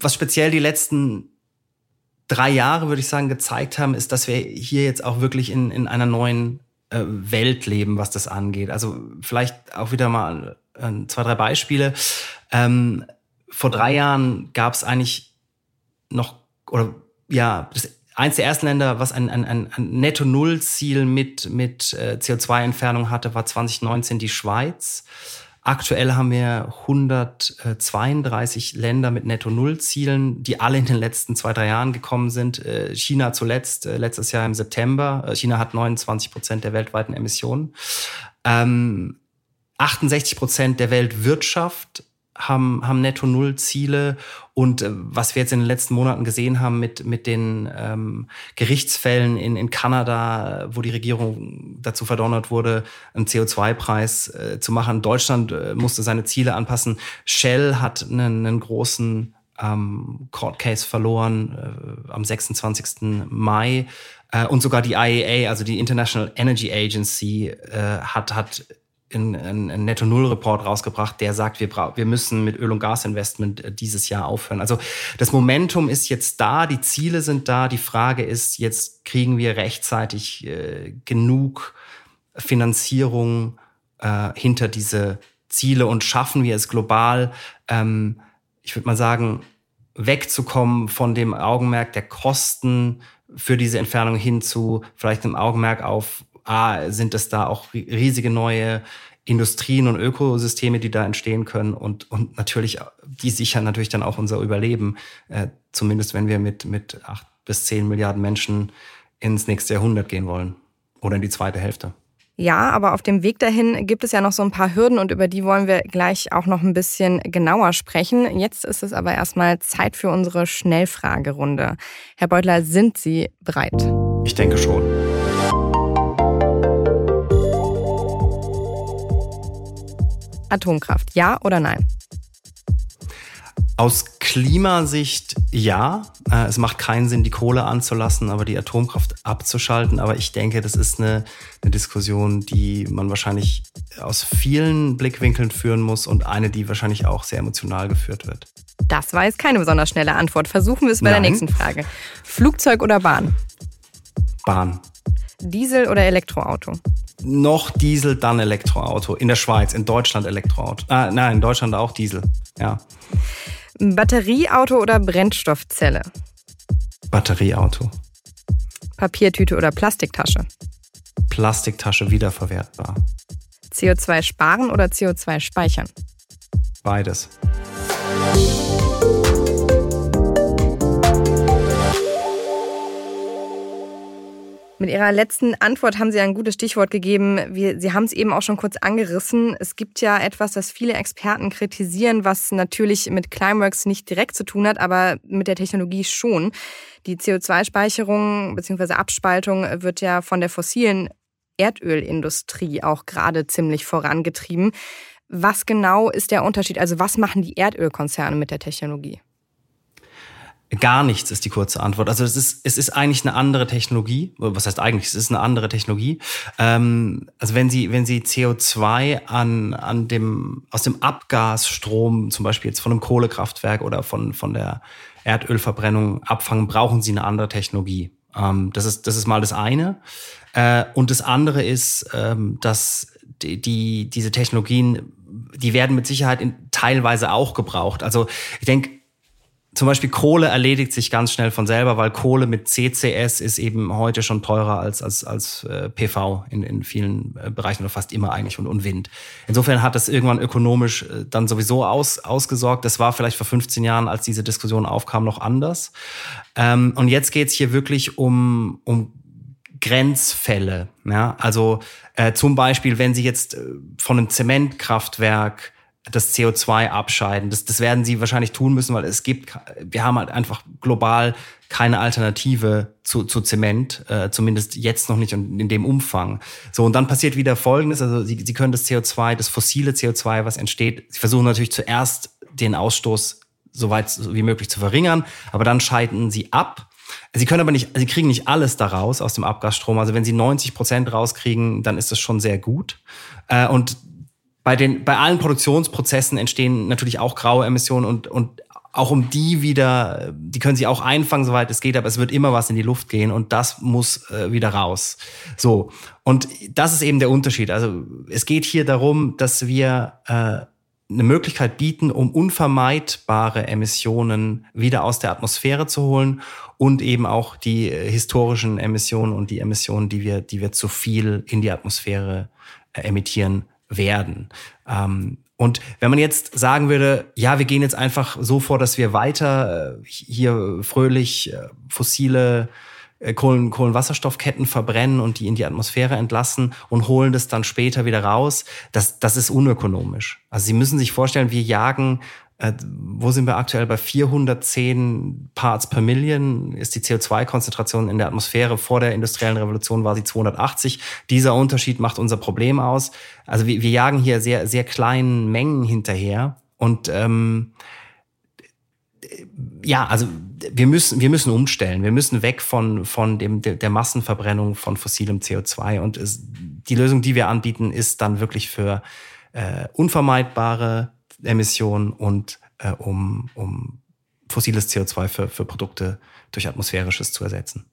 was 0.00 0.12
speziell 0.12 0.50
die 0.50 0.58
letzten 0.58 1.28
drei 2.28 2.50
Jahre, 2.50 2.88
würde 2.88 3.00
ich 3.00 3.08
sagen, 3.08 3.28
gezeigt 3.28 3.78
haben, 3.78 3.94
ist, 3.94 4.12
dass 4.12 4.26
wir 4.26 4.36
hier 4.36 4.84
jetzt 4.84 5.04
auch 5.04 5.20
wirklich 5.20 5.50
in, 5.50 5.70
in 5.70 5.86
einer 5.86 6.06
neuen 6.06 6.60
äh, 6.90 7.04
Welt 7.06 7.66
leben, 7.66 7.96
was 7.96 8.10
das 8.10 8.26
angeht. 8.26 8.70
Also 8.70 8.98
vielleicht 9.20 9.76
auch 9.76 9.92
wieder 9.92 10.08
mal 10.08 10.56
äh, 10.74 10.90
zwei, 11.06 11.22
drei 11.22 11.34
Beispiele. 11.34 11.94
Ähm, 12.50 13.04
vor 13.50 13.70
drei 13.70 13.94
Jahren 13.94 14.50
gab 14.52 14.74
es 14.74 14.82
eigentlich 14.82 15.34
noch, 16.10 16.36
oder 16.70 16.94
ja, 17.28 17.70
das 17.72 17.88
eins 18.14 18.36
der 18.36 18.44
ersten 18.44 18.66
Länder, 18.66 18.98
was 18.98 19.12
ein, 19.12 19.30
ein, 19.30 19.44
ein 19.44 19.70
Netto-Null-Ziel 19.76 21.04
mit, 21.04 21.50
mit 21.50 21.94
äh, 21.94 22.18
CO2-Entfernung 22.20 23.10
hatte, 23.10 23.34
war 23.34 23.46
2019 23.46 24.18
die 24.18 24.28
Schweiz. 24.28 25.04
Aktuell 25.64 26.14
haben 26.14 26.32
wir 26.32 26.74
132 26.88 28.72
Länder 28.72 29.12
mit 29.12 29.24
Netto-Null-Zielen, 29.24 30.42
die 30.42 30.58
alle 30.58 30.78
in 30.78 30.86
den 30.86 30.96
letzten 30.96 31.36
zwei, 31.36 31.52
drei 31.52 31.68
Jahren 31.68 31.92
gekommen 31.92 32.30
sind. 32.30 32.64
Äh, 32.64 32.96
China 32.96 33.32
zuletzt, 33.32 33.86
äh, 33.86 33.96
letztes 33.96 34.32
Jahr 34.32 34.44
im 34.44 34.54
September. 34.54 35.30
China 35.34 35.58
hat 35.58 35.72
29 35.72 36.32
Prozent 36.32 36.64
der 36.64 36.72
weltweiten 36.72 37.14
Emissionen. 37.14 37.74
68 38.42 40.32
ähm, 40.32 40.38
Prozent 40.38 40.80
der 40.80 40.90
Weltwirtschaft 40.90 42.02
haben, 42.48 42.86
haben 42.86 43.00
Netto-Null-Ziele. 43.00 44.16
Und 44.54 44.82
äh, 44.82 44.90
was 44.92 45.34
wir 45.34 45.42
jetzt 45.42 45.52
in 45.52 45.60
den 45.60 45.66
letzten 45.66 45.94
Monaten 45.94 46.24
gesehen 46.24 46.60
haben 46.60 46.78
mit, 46.78 47.04
mit 47.04 47.26
den 47.26 47.70
ähm, 47.76 48.28
Gerichtsfällen 48.56 49.36
in, 49.36 49.56
in 49.56 49.70
Kanada, 49.70 50.68
wo 50.70 50.82
die 50.82 50.90
Regierung 50.90 51.78
dazu 51.80 52.04
verdonnert 52.04 52.50
wurde, 52.50 52.84
einen 53.14 53.26
CO2-Preis 53.26 54.28
äh, 54.28 54.60
zu 54.60 54.72
machen. 54.72 55.02
Deutschland 55.02 55.52
äh, 55.52 55.74
musste 55.74 56.02
seine 56.02 56.24
Ziele 56.24 56.54
anpassen. 56.54 56.98
Shell 57.24 57.76
hat 57.76 58.02
einen, 58.02 58.46
einen 58.46 58.60
großen 58.60 59.34
ähm, 59.60 60.28
Court 60.30 60.58
Case 60.58 60.86
verloren 60.86 62.06
äh, 62.08 62.12
am 62.12 62.24
26. 62.24 63.26
Mai. 63.28 63.86
Äh, 64.30 64.46
und 64.46 64.62
sogar 64.62 64.82
die 64.82 64.94
IEA, 64.94 65.48
also 65.48 65.64
die 65.64 65.78
International 65.78 66.32
Energy 66.36 66.72
Agency, 66.72 67.48
äh, 67.48 68.00
hat, 68.00 68.34
hat 68.34 68.66
einen 69.14 69.84
Netto-Null-Report 69.84 70.64
rausgebracht, 70.64 71.20
der 71.20 71.34
sagt, 71.34 71.60
wir, 71.60 71.68
wir 71.70 72.06
müssen 72.06 72.44
mit 72.44 72.58
Öl- 72.58 72.72
und 72.72 72.78
Gasinvestment 72.78 73.64
äh, 73.64 73.72
dieses 73.72 74.08
Jahr 74.08 74.26
aufhören. 74.26 74.60
Also 74.60 74.78
das 75.18 75.32
Momentum 75.32 75.88
ist 75.88 76.08
jetzt 76.08 76.40
da, 76.40 76.66
die 76.66 76.80
Ziele 76.80 77.22
sind 77.22 77.48
da. 77.48 77.68
Die 77.68 77.78
Frage 77.78 78.22
ist, 78.22 78.58
jetzt 78.58 79.04
kriegen 79.04 79.38
wir 79.38 79.56
rechtzeitig 79.56 80.46
äh, 80.46 80.94
genug 81.04 81.74
Finanzierung 82.34 83.58
äh, 83.98 84.30
hinter 84.34 84.68
diese 84.68 85.18
Ziele 85.48 85.86
und 85.86 86.02
schaffen 86.02 86.42
wir 86.42 86.56
es 86.56 86.68
global, 86.68 87.32
ähm, 87.68 88.20
ich 88.62 88.74
würde 88.74 88.86
mal 88.86 88.96
sagen, 88.96 89.42
wegzukommen 89.94 90.88
von 90.88 91.14
dem 91.14 91.34
Augenmerk 91.34 91.92
der 91.92 92.02
Kosten 92.02 93.02
für 93.36 93.56
diese 93.56 93.78
Entfernung 93.78 94.16
hin 94.16 94.40
zu 94.40 94.82
vielleicht 94.94 95.24
einem 95.24 95.36
Augenmerk 95.36 95.82
auf, 95.82 96.24
ah, 96.44 96.90
sind 96.90 97.14
es 97.14 97.28
da 97.28 97.46
auch 97.46 97.72
riesige 97.74 98.30
neue 98.30 98.82
Industrien 99.24 99.86
und 99.86 100.00
Ökosysteme, 100.00 100.80
die 100.80 100.90
da 100.90 101.04
entstehen 101.04 101.44
können 101.44 101.74
und, 101.74 102.10
und 102.10 102.36
natürlich, 102.36 102.78
die 103.04 103.30
sichern 103.30 103.64
natürlich 103.64 103.88
dann 103.88 104.02
auch 104.02 104.18
unser 104.18 104.40
Überleben, 104.40 104.96
äh, 105.28 105.48
zumindest 105.70 106.12
wenn 106.12 106.26
wir 106.26 106.38
mit, 106.40 106.64
mit 106.64 107.00
acht 107.04 107.26
bis 107.44 107.64
zehn 107.66 107.86
Milliarden 107.88 108.20
Menschen 108.20 108.72
ins 109.20 109.46
nächste 109.46 109.74
Jahrhundert 109.74 110.08
gehen 110.08 110.26
wollen 110.26 110.56
oder 111.00 111.16
in 111.16 111.22
die 111.22 111.28
zweite 111.28 111.60
Hälfte. 111.60 111.92
Ja, 112.36 112.70
aber 112.70 112.94
auf 112.94 113.02
dem 113.02 113.22
Weg 113.22 113.38
dahin 113.38 113.86
gibt 113.86 114.04
es 114.04 114.12
ja 114.12 114.20
noch 114.20 114.32
so 114.32 114.42
ein 114.42 114.50
paar 114.50 114.74
Hürden 114.74 114.98
und 114.98 115.10
über 115.12 115.28
die 115.28 115.44
wollen 115.44 115.68
wir 115.68 115.82
gleich 115.82 116.32
auch 116.32 116.46
noch 116.46 116.62
ein 116.62 116.72
bisschen 116.72 117.20
genauer 117.20 117.72
sprechen. 117.72 118.38
Jetzt 118.38 118.64
ist 118.64 118.82
es 118.82 118.92
aber 118.92 119.12
erstmal 119.12 119.58
Zeit 119.58 119.96
für 119.96 120.10
unsere 120.10 120.46
Schnellfragerunde. 120.46 121.76
Herr 122.16 122.28
Beutler, 122.28 122.62
sind 122.62 122.96
Sie 122.96 123.30
bereit? 123.40 123.86
Ich 124.24 124.34
denke 124.34 124.56
schon. 124.56 124.82
Atomkraft, 130.52 131.14
ja 131.14 131.38
oder 131.42 131.60
nein? 131.60 131.86
Aus 133.76 134.18
Klimasicht 134.18 135.34
ja. 135.50 136.02
Äh, 136.30 136.44
es 136.44 136.58
macht 136.58 136.78
keinen 136.78 137.08
Sinn, 137.08 137.24
die 137.24 137.30
Kohle 137.30 137.64
anzulassen, 137.64 138.30
aber 138.30 138.44
die 138.44 138.56
Atomkraft 138.56 139.14
abzuschalten. 139.24 139.98
Aber 139.98 140.16
ich 140.16 140.32
denke, 140.32 140.60
das 140.60 140.74
ist 140.74 141.00
eine, 141.00 141.24
eine 141.62 141.70
Diskussion, 141.70 142.40
die 142.40 142.86
man 142.88 143.08
wahrscheinlich 143.08 143.64
aus 144.00 144.22
vielen 144.22 144.96
Blickwinkeln 144.96 145.50
führen 145.50 145.80
muss 145.80 146.06
und 146.06 146.26
eine, 146.26 146.50
die 146.50 146.68
wahrscheinlich 146.68 147.06
auch 147.06 147.24
sehr 147.24 147.38
emotional 147.38 147.88
geführt 147.88 148.26
wird. 148.26 148.46
Das 148.86 149.12
war 149.12 149.24
jetzt 149.24 149.38
keine 149.38 149.58
besonders 149.58 149.88
schnelle 149.88 150.14
Antwort. 150.14 150.48
Versuchen 150.48 150.86
wir 150.86 150.92
es 150.92 151.00
bei 151.00 151.10
Nein. 151.10 151.22
der 151.22 151.30
nächsten 151.30 151.48
Frage. 151.48 151.84
Flugzeug 152.24 152.82
oder 152.82 153.00
Bahn? 153.00 153.34
Bahn. 154.44 154.80
Diesel 155.42 155.88
oder 155.88 156.02
Elektroauto? 156.02 156.72
Noch 157.22 157.70
Diesel, 157.70 158.16
dann 158.16 158.38
Elektroauto. 158.38 159.14
In 159.14 159.28
der 159.28 159.36
Schweiz, 159.36 159.74
in 159.74 159.84
Deutschland 159.84 160.26
Elektroauto. 160.26 160.84
Ah, 160.88 161.10
nein, 161.10 161.34
in 161.34 161.40
Deutschland 161.40 161.74
auch 161.74 161.92
Diesel. 161.92 162.22
Ja. 162.58 162.78
Batterieauto 163.78 164.78
oder 164.78 165.00
Brennstoffzelle? 165.00 166.02
Batterieauto. 167.10 167.90
Papiertüte 168.96 169.56
oder 169.56 169.70
Plastiktasche? 169.72 170.46
Plastiktasche 171.28 172.10
wiederverwertbar. 172.10 172.94
CO2 173.72 174.22
sparen 174.22 174.70
oder 174.70 174.84
CO2 174.84 175.40
speichern? 175.40 175.88
Beides. 176.82 177.28
Mit 184.82 184.90
Ihrer 184.90 185.12
letzten 185.12 185.54
Antwort 185.60 186.00
haben 186.00 186.10
Sie 186.10 186.18
ein 186.18 186.34
gutes 186.34 186.54
Stichwort 186.54 186.90
gegeben. 186.90 187.38
Wir, 187.54 187.78
Sie 187.78 187.92
haben 187.92 188.02
es 188.02 188.12
eben 188.12 188.32
auch 188.32 188.42
schon 188.42 188.56
kurz 188.56 188.74
angerissen. 188.80 189.54
Es 189.60 189.76
gibt 189.76 190.00
ja 190.00 190.18
etwas, 190.18 190.54
das 190.54 190.72
viele 190.72 190.94
Experten 190.94 191.50
kritisieren, 191.50 192.24
was 192.24 192.50
natürlich 192.50 193.08
mit 193.08 193.30
Climeworks 193.30 193.86
nicht 193.86 194.10
direkt 194.10 194.34
zu 194.34 194.42
tun 194.42 194.66
hat, 194.66 194.80
aber 194.80 195.18
mit 195.22 195.46
der 195.46 195.54
Technologie 195.54 196.02
schon. 196.02 196.50
Die 197.06 197.16
CO2-Speicherung 197.16 198.56
bzw. 198.56 198.94
Abspaltung 198.94 199.64
wird 199.82 200.00
ja 200.00 200.20
von 200.20 200.40
der 200.40 200.48
fossilen 200.48 201.10
Erdölindustrie 201.58 202.82
auch 202.82 203.06
gerade 203.06 203.46
ziemlich 203.46 203.86
vorangetrieben. 203.86 204.72
Was 205.28 205.64
genau 205.64 206.10
ist 206.10 206.32
der 206.32 206.42
Unterschied? 206.42 206.80
Also 206.80 206.98
was 206.98 207.18
machen 207.18 207.42
die 207.42 207.54
Erdölkonzerne 207.54 208.34
mit 208.34 208.50
der 208.50 208.58
Technologie? 208.58 209.20
Gar 210.80 211.02
nichts 211.02 211.30
ist 211.30 211.44
die 211.44 211.50
kurze 211.50 211.80
Antwort. 211.80 212.08
Also 212.08 212.24
es 212.24 212.34
ist, 212.34 212.60
es 212.64 212.78
ist 212.78 212.90
eigentlich 212.90 213.26
eine 213.26 213.34
andere 213.34 213.66
Technologie. 213.66 214.34
Was 214.38 214.66
heißt 214.66 214.80
eigentlich? 214.80 215.06
Es 215.06 215.14
ist 215.14 215.30
eine 215.30 215.40
andere 215.40 215.68
Technologie. 215.68 216.18
Ähm, 216.58 217.28
also 217.38 217.54
wenn 217.54 217.68
Sie, 217.68 217.92
wenn 217.92 218.06
Sie 218.06 218.20
CO2 218.20 219.26
an, 219.26 219.74
an 219.74 220.08
dem, 220.08 220.64
aus 220.70 220.82
dem 220.82 221.02
Abgasstrom, 221.02 222.30
zum 222.30 222.44
Beispiel 222.44 222.70
jetzt 222.70 222.80
von 222.80 222.92
einem 222.92 223.00
Kohlekraftwerk 223.00 223.82
oder 223.82 224.02
von, 224.02 224.32
von 224.32 224.54
der 224.54 224.80
Erdölverbrennung 225.24 226.22
abfangen, 226.22 226.68
brauchen 226.68 227.02
Sie 227.02 227.10
eine 227.10 227.24
andere 227.24 227.50
Technologie. 227.50 228.10
Ähm, 228.34 228.70
das 228.72 228.86
ist, 228.86 229.06
das 229.06 229.16
ist 229.16 229.26
mal 229.26 229.42
das 229.42 229.52
eine. 229.52 230.00
Äh, 230.54 230.84
und 230.94 231.10
das 231.10 231.20
andere 231.20 231.62
ist, 231.62 232.08
ähm, 232.14 232.58
dass 232.62 233.08
die, 233.42 233.60
die, 233.60 234.08
diese 234.08 234.30
Technologien, 234.30 235.12
die 235.54 235.74
werden 235.74 235.94
mit 235.94 236.06
Sicherheit 236.06 236.40
in, 236.40 236.54
teilweise 236.70 237.30
auch 237.30 237.52
gebraucht. 237.52 238.02
Also 238.02 238.26
ich 238.60 238.66
denke, 238.66 239.01
zum 239.74 239.86
Beispiel 239.86 240.10
Kohle 240.10 240.48
erledigt 240.48 240.92
sich 240.92 241.10
ganz 241.10 241.32
schnell 241.32 241.50
von 241.50 241.66
selber, 241.66 241.96
weil 241.96 242.10
Kohle 242.10 242.46
mit 242.46 242.68
CCS 242.68 243.40
ist 243.40 243.58
eben 243.58 243.94
heute 243.94 244.22
schon 244.22 244.42
teurer 244.42 244.80
als, 244.80 245.02
als, 245.02 245.24
als 245.24 245.64
äh, 245.64 245.88
PV 245.88 246.44
in, 246.50 246.62
in 246.62 246.82
vielen 246.84 247.34
äh, 247.42 247.50
Bereichen 247.50 247.82
oder 247.82 247.88
fast 247.88 248.12
immer 248.12 248.32
eigentlich 248.32 248.58
und, 248.58 248.66
und 248.66 248.84
Wind. 248.84 249.08
Insofern 249.48 249.80
hat 249.80 249.94
das 249.94 250.10
irgendwann 250.10 250.40
ökonomisch 250.40 251.04
äh, 251.04 251.24
dann 251.28 251.48
sowieso 251.48 251.86
aus, 251.86 252.18
ausgesorgt. 252.18 252.84
Das 252.84 252.98
war 252.98 253.14
vielleicht 253.14 253.38
vor 253.38 253.46
15 253.46 253.82
Jahren, 253.82 254.08
als 254.08 254.24
diese 254.24 254.44
Diskussion 254.44 254.84
aufkam, 254.84 255.24
noch 255.24 255.40
anders. 255.40 255.92
Ähm, 256.54 256.92
und 256.96 257.08
jetzt 257.08 257.32
geht's 257.32 257.54
hier 257.54 257.72
wirklich 257.72 258.18
um, 258.18 258.82
um 258.84 259.14
Grenzfälle. 259.80 260.88
Ja? 261.06 261.34
Also 261.38 261.80
äh, 262.16 262.34
zum 262.34 262.54
Beispiel, 262.54 262.98
wenn 262.98 263.14
Sie 263.14 263.22
jetzt 263.22 263.54
äh, 263.54 263.64
von 263.98 264.18
einem 264.18 264.28
Zementkraftwerk 264.28 265.72
das 266.10 266.34
CO2 266.34 266.88
abscheiden. 266.88 267.50
Das, 267.50 267.64
das 267.64 267.78
werden 267.78 268.04
sie 268.04 268.18
wahrscheinlich 268.18 268.52
tun 268.52 268.74
müssen, 268.74 268.94
weil 268.94 269.04
es 269.04 269.22
gibt, 269.22 269.56
wir 269.80 270.02
haben 270.02 270.18
halt 270.18 270.30
einfach 270.30 270.62
global 270.80 271.34
keine 271.68 272.00
Alternative 272.00 272.94
zu, 273.04 273.24
zu 273.24 273.40
Zement, 273.40 274.04
äh, 274.08 274.30
zumindest 274.30 274.76
jetzt 274.76 275.08
noch 275.08 275.16
nicht 275.16 275.32
und 275.32 275.60
in 275.60 275.68
dem 275.68 275.84
Umfang. 275.84 276.40
So, 276.72 276.84
und 276.84 276.92
dann 276.92 277.06
passiert 277.06 277.36
wieder 277.36 277.54
Folgendes, 277.56 278.02
also 278.02 278.24
sie, 278.24 278.42
sie 278.44 278.52
können 278.52 278.72
das 278.72 278.84
CO2, 278.86 279.36
das 279.36 279.48
fossile 279.48 279.92
CO2, 279.92 280.44
was 280.44 280.56
entsteht, 280.56 281.06
sie 281.12 281.20
versuchen 281.20 281.44
natürlich 281.44 281.72
zuerst 281.72 282.36
den 282.52 282.74
Ausstoß 282.74 283.40
so 283.70 283.88
weit 283.88 284.12
wie 284.34 284.42
möglich 284.42 284.68
zu 284.68 284.80
verringern, 284.80 285.24
aber 285.50 285.64
dann 285.64 285.80
scheiden 285.80 286.30
sie 286.30 286.52
ab. 286.52 286.88
Sie 287.34 287.46
können 287.46 287.60
aber 287.60 287.72
nicht, 287.72 287.96
sie 287.96 288.06
kriegen 288.06 288.28
nicht 288.28 288.48
alles 288.48 288.76
daraus 288.76 289.22
aus 289.22 289.34
dem 289.34 289.44
Abgasstrom. 289.44 289.98
Also 289.98 290.14
wenn 290.14 290.24
sie 290.24 290.32
90 290.32 290.74
Prozent 290.74 291.12
rauskriegen, 291.12 291.82
dann 291.82 291.96
ist 291.96 292.10
das 292.10 292.18
schon 292.18 292.40
sehr 292.40 292.58
gut. 292.58 292.98
Äh, 293.48 293.68
und 293.68 293.96
bei 294.64 294.76
den, 294.76 295.04
bei 295.04 295.16
allen 295.16 295.38
Produktionsprozessen 295.38 296.38
entstehen 296.38 296.88
natürlich 296.88 297.18
auch 297.18 297.34
graue 297.34 297.66
Emissionen 297.66 298.06
und, 298.06 298.28
und 298.28 298.62
auch 298.92 299.10
um 299.10 299.30
die 299.30 299.62
wieder, 299.62 300.32
die 300.36 300.58
können 300.58 300.76
sie 300.76 300.86
auch 300.86 301.00
einfangen, 301.00 301.46
soweit 301.46 301.70
es 301.70 301.80
geht, 301.80 301.96
aber 301.96 302.06
es 302.06 302.18
wird 302.18 302.30
immer 302.30 302.52
was 302.52 302.68
in 302.68 302.76
die 302.76 302.82
Luft 302.82 303.08
gehen 303.08 303.30
und 303.30 303.52
das 303.52 303.80
muss 303.80 304.30
äh, 304.30 304.52
wieder 304.52 304.68
raus. 304.68 305.16
So. 305.56 305.90
Und 306.24 306.46
das 306.70 306.92
ist 306.92 307.02
eben 307.02 307.18
der 307.18 307.30
Unterschied. 307.30 307.70
Also 307.70 308.04
es 308.28 308.44
geht 308.44 308.66
hier 308.66 308.84
darum, 308.84 309.36
dass 309.38 309.66
wir 309.66 310.20
äh, 310.26 310.66
eine 311.12 311.22
Möglichkeit 311.22 311.78
bieten, 311.78 312.10
um 312.10 312.30
unvermeidbare 312.30 313.66
Emissionen 313.66 314.66
wieder 314.74 315.04
aus 315.04 315.18
der 315.18 315.30
Atmosphäre 315.30 315.86
zu 315.86 316.02
holen 316.02 316.42
und 316.76 317.00
eben 317.00 317.24
auch 317.24 317.56
die 317.56 317.90
äh, 317.90 318.10
historischen 318.10 318.78
Emissionen 318.78 319.32
und 319.32 319.50
die 319.50 319.60
Emissionen, 319.60 320.10
die 320.10 320.20
wir, 320.20 320.42
die 320.42 320.60
wir 320.60 320.72
zu 320.72 320.88
viel 320.88 321.44
in 321.48 321.62
die 321.62 321.70
Atmosphäre 321.70 322.50
äh, 322.92 323.02
emittieren, 323.02 323.64
werden. 323.96 324.48
Ähm, 324.86 325.38
und 325.56 325.80
wenn 326.00 326.10
man 326.10 326.18
jetzt 326.18 326.58
sagen 326.58 326.88
würde, 326.88 327.26
ja, 327.36 327.58
wir 327.58 327.66
gehen 327.66 327.82
jetzt 327.82 327.94
einfach 327.94 328.36
so 328.40 328.58
vor, 328.58 328.78
dass 328.78 328.98
wir 328.98 329.12
weiter 329.12 329.94
äh, 329.94 330.04
hier 330.04 330.78
fröhlich 330.82 331.52
äh, 331.52 331.68
fossile 331.88 332.68
äh, 333.22 333.32
Kohlen, 333.34 333.70
Kohlenwasserstoffketten 333.70 334.66
verbrennen 334.66 335.20
und 335.20 335.38
die 335.38 335.46
in 335.46 335.54
die 335.54 335.64
Atmosphäre 335.64 336.16
entlassen 336.16 336.74
und 336.88 337.06
holen 337.06 337.32
das 337.32 337.46
dann 337.46 337.62
später 337.62 338.04
wieder 338.04 338.24
raus, 338.24 338.64
das, 338.90 339.20
das 339.20 339.36
ist 339.36 339.50
unökonomisch. 339.50 340.44
Also 340.50 340.66
Sie 340.66 340.72
müssen 340.72 340.98
sich 340.98 341.12
vorstellen, 341.12 341.52
wir 341.52 341.62
jagen 341.62 342.20
äh, 342.62 342.72
wo 342.94 343.32
sind 343.32 343.46
wir 343.46 343.56
aktuell? 343.56 343.86
Bei 343.86 343.96
410 343.96 345.50
Parts 345.56 345.88
per 345.88 346.00
Million 346.00 346.72
ist 346.74 346.94
die 346.94 347.00
CO2-Konzentration 347.00 348.08
in 348.08 348.18
der 348.18 348.28
Atmosphäre. 348.28 348.78
Vor 348.78 349.00
der 349.00 349.14
industriellen 349.14 349.56
Revolution 349.56 350.04
war 350.04 350.14
sie 350.14 350.22
280. 350.22 351.00
Dieser 351.28 351.56
Unterschied 351.56 351.98
macht 351.98 352.20
unser 352.20 352.36
Problem 352.36 352.78
aus. 352.78 353.10
Also 353.46 353.66
wir, 353.66 353.82
wir 353.82 353.90
jagen 353.90 354.18
hier 354.18 354.40
sehr, 354.40 354.68
sehr 354.68 354.84
kleinen 354.84 355.50
Mengen 355.50 355.82
hinterher. 355.82 356.56
Und 356.76 357.08
ähm, 357.12 357.72
ja, 359.84 360.06
also 360.06 360.28
wir 360.72 360.86
müssen, 360.86 361.20
wir 361.20 361.30
müssen 361.30 361.52
umstellen. 361.52 362.04
Wir 362.04 362.12
müssen 362.12 362.42
weg 362.42 362.62
von, 362.62 363.04
von 363.04 363.40
dem, 363.40 363.60
der 363.60 363.90
Massenverbrennung 363.90 364.76
von 364.76 364.96
fossilem 364.96 365.40
CO2. 365.40 365.98
Und 365.98 366.16
es, 366.16 366.44
die 366.52 366.94
Lösung, 366.94 367.22
die 367.22 367.34
wir 367.34 367.48
anbieten, 367.48 367.90
ist 367.90 368.20
dann 368.20 368.38
wirklich 368.38 368.70
für 368.70 369.02
äh, 369.52 369.88
unvermeidbare 369.94 371.12
Emissionen 371.42 372.12
und 372.12 372.58
äh, 372.78 372.92
um, 372.92 373.50
um 373.54 374.02
fossiles 374.48 374.88
CO2 374.88 375.28
für, 375.28 375.48
für 375.48 375.64
Produkte 375.64 376.18
durch 376.50 376.68
atmosphärisches 376.68 377.32
zu 377.32 377.44
ersetzen. 377.44 377.86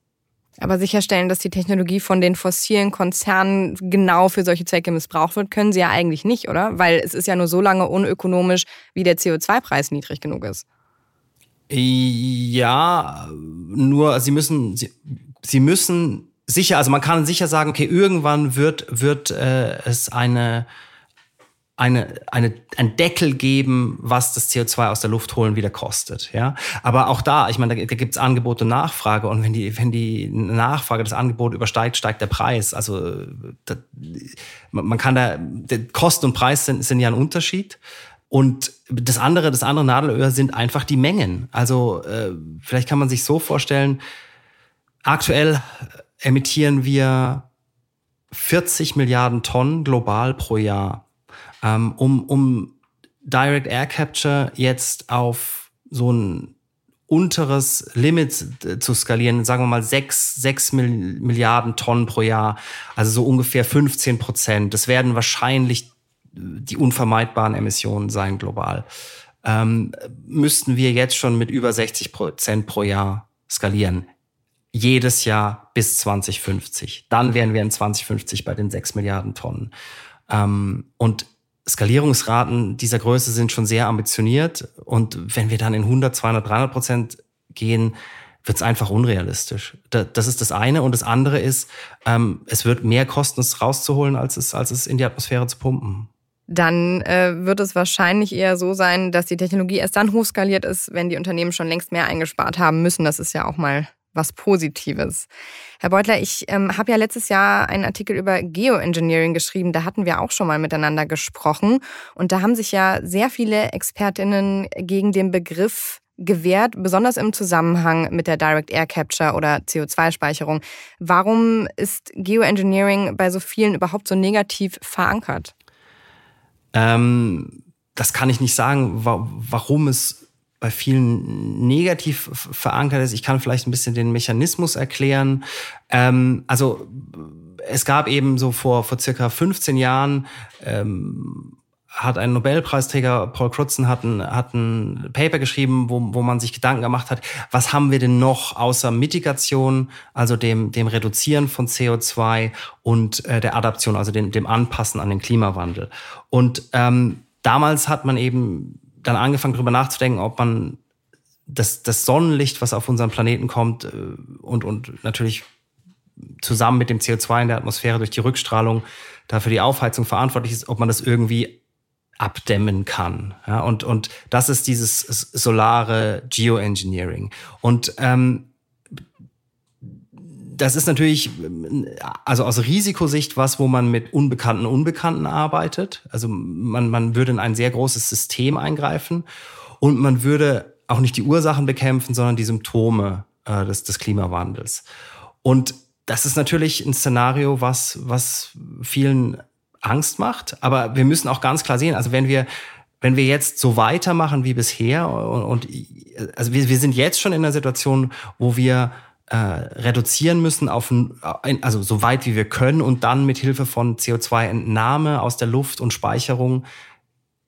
Aber 0.62 0.78
sicherstellen, 0.78 1.30
dass 1.30 1.40
die 1.40 1.50
Technologie 1.50 2.00
von 2.00 2.20
den 2.20 2.36
fossilen 2.36 2.92
Konzernen 2.92 3.78
genau 3.80 4.28
für 4.28 4.44
solche 4.44 4.66
Zwecke 4.66 4.92
missbraucht 4.92 5.36
wird, 5.38 5.52
können 5.52 5.72
sie 5.72 5.80
ja 5.80 5.90
eigentlich 5.90 6.26
nicht, 6.26 6.50
oder? 6.50 6.78
Weil 6.78 7.02
es 7.04 7.14
ist 7.14 7.28
ja 7.28 7.36
nur 7.36 7.48
so 7.48 7.62
lange 7.62 7.88
unökonomisch, 7.88 8.64
wie 8.94 9.04
der 9.04 9.18
CO2-Preis 9.18 9.92
niedrig 9.92 10.20
genug 10.20 10.44
ist. 10.44 10.68
Ja, 11.72 13.30
nur 13.32 14.20
sie 14.20 14.32
müssen, 14.32 14.76
sie, 14.76 14.92
sie 15.44 15.60
müssen 15.60 16.34
sicher, 16.46 16.78
also 16.78 16.92
man 16.92 17.02
kann 17.02 17.26
sicher 17.26 17.48
sagen, 17.48 17.70
okay, 17.70 17.86
irgendwann 17.86 18.56
wird, 18.56 18.88
wird 18.90 19.32
äh, 19.32 19.78
es 19.86 20.10
eine, 20.10 20.66
eine, 21.80 22.14
eine, 22.28 22.54
ein 22.76 22.98
Deckel 22.98 23.36
geben, 23.36 23.98
was 24.02 24.34
das 24.34 24.52
CO2 24.52 24.90
aus 24.90 25.00
der 25.00 25.10
Luft 25.10 25.38
holen 25.38 25.56
wieder 25.56 25.70
kostet. 25.70 26.34
Ja? 26.34 26.56
Aber 26.84 27.08
auch 27.08 27.22
da, 27.22 27.48
ich 27.48 27.58
meine, 27.58 27.74
da, 27.74 27.86
da 27.86 27.96
gibt 27.96 28.12
es 28.12 28.18
Angebot 28.18 28.62
und 28.62 28.68
Nachfrage 28.68 29.30
und 29.30 29.44
wenn 29.44 29.54
die, 29.54 29.78
wenn 29.78 29.90
die 29.90 30.28
Nachfrage 30.30 31.06
das 31.06 31.14
Angebot 31.14 31.54
übersteigt, 31.54 31.96
steigt 31.96 32.20
der 32.20 32.28
Preis. 32.28 32.74
Also 32.74 33.26
da, 33.64 33.78
man 34.72 34.98
kann 34.98 35.16
da, 35.16 35.40
Kosten 35.94 36.26
und 36.26 36.34
Preis 36.34 36.66
sind, 36.66 36.84
sind 36.84 37.00
ja 37.00 37.08
ein 37.08 37.14
Unterschied. 37.14 37.80
Und 38.28 38.74
das 38.90 39.18
andere, 39.18 39.50
das 39.50 39.64
andere 39.64 39.86
Nadelöhr 39.86 40.32
sind 40.32 40.54
einfach 40.54 40.84
die 40.84 40.98
Mengen. 40.98 41.48
Also 41.52 42.04
äh, 42.04 42.34
vielleicht 42.60 42.90
kann 42.90 43.00
man 43.00 43.08
sich 43.08 43.24
so 43.24 43.40
vorstellen, 43.40 44.02
aktuell 45.04 45.62
emittieren 46.20 46.84
wir 46.84 47.44
40 48.34 48.98
Milliarden 48.98 49.44
Tonnen 49.44 49.86
global 49.86 50.34
pro 50.34 50.58
Jahr. 50.58 51.09
Ähm, 51.64 51.94
um, 51.94 52.24
um 52.24 52.80
Direct 53.22 53.68
Air 53.68 53.86
Capture 53.86 54.52
jetzt 54.56 55.10
auf 55.10 55.72
so 55.90 56.12
ein 56.12 56.56
unteres 57.08 57.90
Limit 57.96 58.84
zu 58.84 58.94
skalieren, 58.94 59.44
sagen 59.44 59.64
wir 59.64 59.68
mal 59.68 59.84
sechs 59.84 60.36
sechs 60.36 60.72
Milliarden 60.72 61.76
Tonnen 61.76 62.06
pro 62.06 62.22
Jahr, 62.22 62.58
also 62.96 63.12
so 63.12 63.26
ungefähr 63.26 63.66
15 63.66 64.20
Prozent. 64.20 64.74
Das 64.74 64.88
werden 64.88 65.16
wahrscheinlich 65.16 65.92
die 66.32 66.78
unvermeidbaren 66.78 67.56
Emissionen 67.56 68.10
sein 68.10 68.38
global, 68.38 68.86
ähm, 69.44 69.92
müssten 70.26 70.78
wir 70.78 70.92
jetzt 70.92 71.16
schon 71.16 71.38
mit 71.38 71.50
über 71.50 71.74
60 71.74 72.12
Prozent 72.12 72.68
pro 72.68 72.84
Jahr 72.84 73.30
skalieren. 73.50 74.08
Jedes 74.72 75.26
Jahr 75.26 75.72
bis 75.74 75.98
2050. 75.98 77.08
Dann 77.10 77.34
wären 77.34 77.54
wir 77.54 77.62
in 77.62 77.72
2050 77.72 78.46
bei 78.46 78.54
den 78.54 78.70
6 78.70 78.96
Milliarden 78.96 79.34
Tonnen. 79.34 79.74
Ähm, 80.30 80.92
und 80.98 81.26
Skalierungsraten 81.70 82.78
dieser 82.78 83.00
Größe 83.00 83.32
sind 83.32 83.52
schon 83.52 83.66
sehr 83.66 83.88
ambitioniert. 83.88 84.68
Und 84.84 85.36
wenn 85.36 85.50
wir 85.50 85.58
dann 85.58 85.74
in 85.74 85.84
100, 85.84 86.16
200, 86.16 86.48
300 86.48 86.72
Prozent 86.72 87.18
gehen, 87.54 87.96
wird 88.44 88.58
es 88.58 88.62
einfach 88.62 88.90
unrealistisch. 88.90 89.78
Das 89.90 90.28
ist 90.28 90.42
das 90.42 90.52
eine. 90.52 90.82
Und 90.82 90.94
das 90.94 91.04
andere 91.04 91.40
ist, 91.40 91.70
ähm, 92.06 92.42
es 92.48 92.66
wird 92.66 92.84
mehr 92.84 93.06
kosten, 93.06 93.42
es 93.42 93.62
rauszuholen, 93.62 94.16
als 94.16 94.38
es, 94.38 94.54
als 94.54 94.72
es 94.72 94.88
in 94.88 94.98
die 94.98 95.06
Atmosphäre 95.06 95.48
zu 95.48 95.58
pumpen 95.58 96.10
dann 96.52 97.02
äh, 97.02 97.46
wird 97.46 97.60
es 97.60 97.76
wahrscheinlich 97.76 98.34
eher 98.34 98.58
so 98.58 98.74
sein, 98.74 99.12
dass 99.12 99.28
die 99.28 99.38
Technologie 99.38 99.78
erst 99.78 99.96
dann 99.96 100.12
hochskaliert 100.14 100.66
ist, 100.66 100.92
wenn 100.92 101.10
die 101.10 101.16
Unternehmen 101.16 101.52
schon 101.52 101.68
längst 101.68 101.92
mehr 101.92 102.08
eingespart 102.08 102.58
haben 102.58 102.82
müssen. 102.82 103.06
Das 103.06 103.20
ist 103.20 103.34
ja 103.34 103.46
auch 103.46 103.58
mal 103.58 103.88
was 104.14 104.34
Positives. 104.34 105.28
Herr 105.80 105.90
Beutler, 105.90 106.20
ich 106.20 106.46
ähm, 106.48 106.78
habe 106.78 106.92
ja 106.92 106.98
letztes 106.98 107.30
Jahr 107.30 107.70
einen 107.70 107.86
Artikel 107.86 108.16
über 108.16 108.42
Geoengineering 108.42 109.34
geschrieben. 109.34 109.74
Da 109.74 109.84
hatten 109.84 110.06
wir 110.06 110.22
auch 110.22 110.32
schon 110.32 110.48
mal 110.48 110.60
miteinander 110.60 111.06
gesprochen. 111.06 111.80
Und 112.16 112.32
da 112.32 112.42
haben 112.42 112.56
sich 112.56 112.72
ja 112.72 113.00
sehr 113.04 113.30
viele 113.30 113.72
Expertinnen 113.72 114.68
gegen 114.78 115.12
den 115.12 115.32
Begriff 115.32 116.00
gewährt, 116.20 116.74
besonders 116.78 117.18
im 117.18 117.34
Zusammenhang 117.34 118.14
mit 118.14 118.28
der 118.28 118.38
Direct 118.38 118.72
Air 118.72 118.88
Capture 118.88 119.34
oder 119.34 119.58
CO2-Speicherung. 119.58 120.62
Warum 121.00 121.68
ist 121.78 122.12
Geoengineering 122.14 123.16
bei 123.16 123.30
so 123.30 123.40
vielen 123.40 123.74
überhaupt 123.74 124.08
so 124.08 124.16
negativ 124.16 124.78
verankert? 124.82 125.56
Ähm, 126.74 127.64
das 127.96 128.14
kann 128.14 128.30
ich 128.30 128.42
nicht 128.42 128.56
sagen, 128.56 129.06
wa 129.06 129.28
warum 129.32 129.88
es 129.88 130.29
bei 130.60 130.72
vielen 130.72 131.68
negativ 131.68 132.30
verankert 132.34 133.04
ist. 133.04 133.14
Ich 133.14 133.24
kann 133.24 133.40
vielleicht 133.40 133.68
ein 133.68 133.72
bisschen 133.72 133.94
den 133.94 134.12
Mechanismus 134.12 134.76
erklären. 134.76 135.46
Ähm, 135.90 136.44
also 136.48 136.88
es 137.68 137.86
gab 137.86 138.08
eben 138.08 138.38
so 138.38 138.52
vor, 138.52 138.84
vor 138.84 139.00
circa 139.00 139.30
15 139.30 139.78
Jahren 139.78 140.28
ähm, 140.64 141.54
hat 141.88 142.18
ein 142.18 142.34
Nobelpreisträger, 142.34 143.28
Paul 143.28 143.50
Crutzen, 143.50 143.88
hat 143.88 144.04
ein, 144.04 144.24
hat 144.24 144.54
ein 144.54 145.10
Paper 145.12 145.40
geschrieben, 145.40 145.90
wo, 145.90 146.14
wo 146.14 146.22
man 146.22 146.40
sich 146.40 146.54
Gedanken 146.54 146.82
gemacht 146.82 147.10
hat, 147.10 147.22
was 147.52 147.74
haben 147.74 147.92
wir 147.92 148.00
denn 148.00 148.20
noch 148.20 148.56
außer 148.56 148.92
Mitigation, 148.92 149.90
also 150.14 150.36
dem, 150.36 150.72
dem 150.72 150.88
Reduzieren 150.88 151.48
von 151.48 151.68
CO2 151.68 152.52
und 152.84 153.26
äh, 153.26 153.42
der 153.42 153.56
Adaption, 153.56 153.96
also 153.96 154.12
dem, 154.12 154.32
dem 154.32 154.46
Anpassen 154.46 155.02
an 155.02 155.10
den 155.10 155.20
Klimawandel. 155.20 155.90
Und 156.30 156.64
ähm, 156.74 157.24
damals 157.42 157.90
hat 157.90 158.06
man 158.06 158.18
eben 158.18 158.80
dann 159.04 159.16
angefangen, 159.16 159.54
darüber 159.54 159.72
nachzudenken, 159.72 160.20
ob 160.20 160.40
man 160.40 160.78
das, 161.48 161.84
das 161.84 162.06
Sonnenlicht, 162.06 162.62
was 162.62 162.74
auf 162.74 162.90
unseren 162.90 163.10
Planeten 163.10 163.48
kommt 163.48 163.86
äh, 163.86 163.90
und, 164.42 164.64
und 164.64 165.04
natürlich 165.04 165.44
zusammen 166.42 166.78
mit 166.78 166.90
dem 166.90 167.00
CO2 167.00 167.44
in 167.44 167.48
der 167.48 167.58
Atmosphäre 167.58 167.98
durch 167.98 168.10
die 168.10 168.20
Rückstrahlung 168.20 168.84
dafür 169.28 169.52
die 169.52 169.62
Aufheizung 169.62 170.06
verantwortlich 170.06 170.52
ist, 170.52 170.70
ob 170.70 170.80
man 170.80 170.88
das 170.88 171.02
irgendwie 171.02 171.62
abdämmen 172.18 172.84
kann. 172.84 173.34
Ja, 173.48 173.62
und, 173.62 173.84
und 173.84 174.10
das 174.30 174.50
ist 174.50 174.68
dieses 174.68 175.00
solare 175.00 176.24
Geoengineering. 176.30 177.32
Und 177.62 177.94
ähm, 177.98 178.49
das 180.60 180.76
ist 180.76 180.88
natürlich, 180.88 181.30
also 182.26 182.46
aus 182.46 182.60
Risikosicht 182.60 183.38
was, 183.38 183.60
wo 183.60 183.68
man 183.68 183.90
mit 183.90 184.14
Unbekannten 184.14 184.66
Unbekannten 184.66 185.26
arbeitet. 185.26 186.08
Also 186.10 186.28
man, 186.28 186.90
man 186.90 187.16
würde 187.16 187.32
in 187.32 187.40
ein 187.40 187.56
sehr 187.56 187.72
großes 187.72 188.10
System 188.10 188.58
eingreifen 188.58 189.24
und 189.80 189.98
man 189.98 190.24
würde 190.24 190.74
auch 190.88 191.00
nicht 191.00 191.16
die 191.18 191.24
Ursachen 191.24 191.66
bekämpfen, 191.66 192.14
sondern 192.14 192.36
die 192.36 192.44
Symptome 192.44 193.26
äh, 193.46 193.66
des, 193.66 193.84
des 193.84 194.00
Klimawandels. 194.00 194.84
Und 195.42 195.76
das 196.06 196.26
ist 196.26 196.36
natürlich 196.36 196.86
ein 196.86 196.94
Szenario, 196.94 197.62
was, 197.62 198.00
was 198.04 198.52
vielen 198.82 199.38
Angst 199.82 200.20
macht. 200.20 200.62
Aber 200.62 200.96
wir 200.96 201.06
müssen 201.06 201.28
auch 201.28 201.42
ganz 201.42 201.64
klar 201.64 201.80
sehen, 201.80 201.96
also 201.96 202.12
wenn 202.12 202.28
wir 202.28 202.46
wenn 203.02 203.16
wir 203.16 203.26
jetzt 203.26 203.60
so 203.60 203.78
weitermachen 203.78 204.44
wie 204.44 204.54
bisher 204.54 205.08
und, 205.08 205.44
und 205.44 205.68
also 206.36 206.52
wir, 206.52 206.68
wir 206.68 206.78
sind 206.78 206.94
jetzt 206.96 207.22
schon 207.22 207.32
in 207.32 207.46
einer 207.46 207.54
Situation, 207.54 208.12
wo 208.38 208.58
wir 208.58 208.92
äh, 209.30 209.36
reduzieren 209.36 210.42
müssen 210.42 210.70
auf 210.70 210.94
also 211.62 211.82
so 211.84 212.02
weit 212.02 212.26
wie 212.26 212.36
wir 212.36 212.46
können 212.46 212.82
und 212.82 213.04
dann 213.04 213.26
mit 213.26 213.38
Hilfe 213.38 213.66
von 213.66 213.98
CO2-Entnahme 213.98 215.22
aus 215.22 215.38
der 215.38 215.48
Luft 215.48 215.82
und 215.82 215.94
Speicherung 215.94 216.66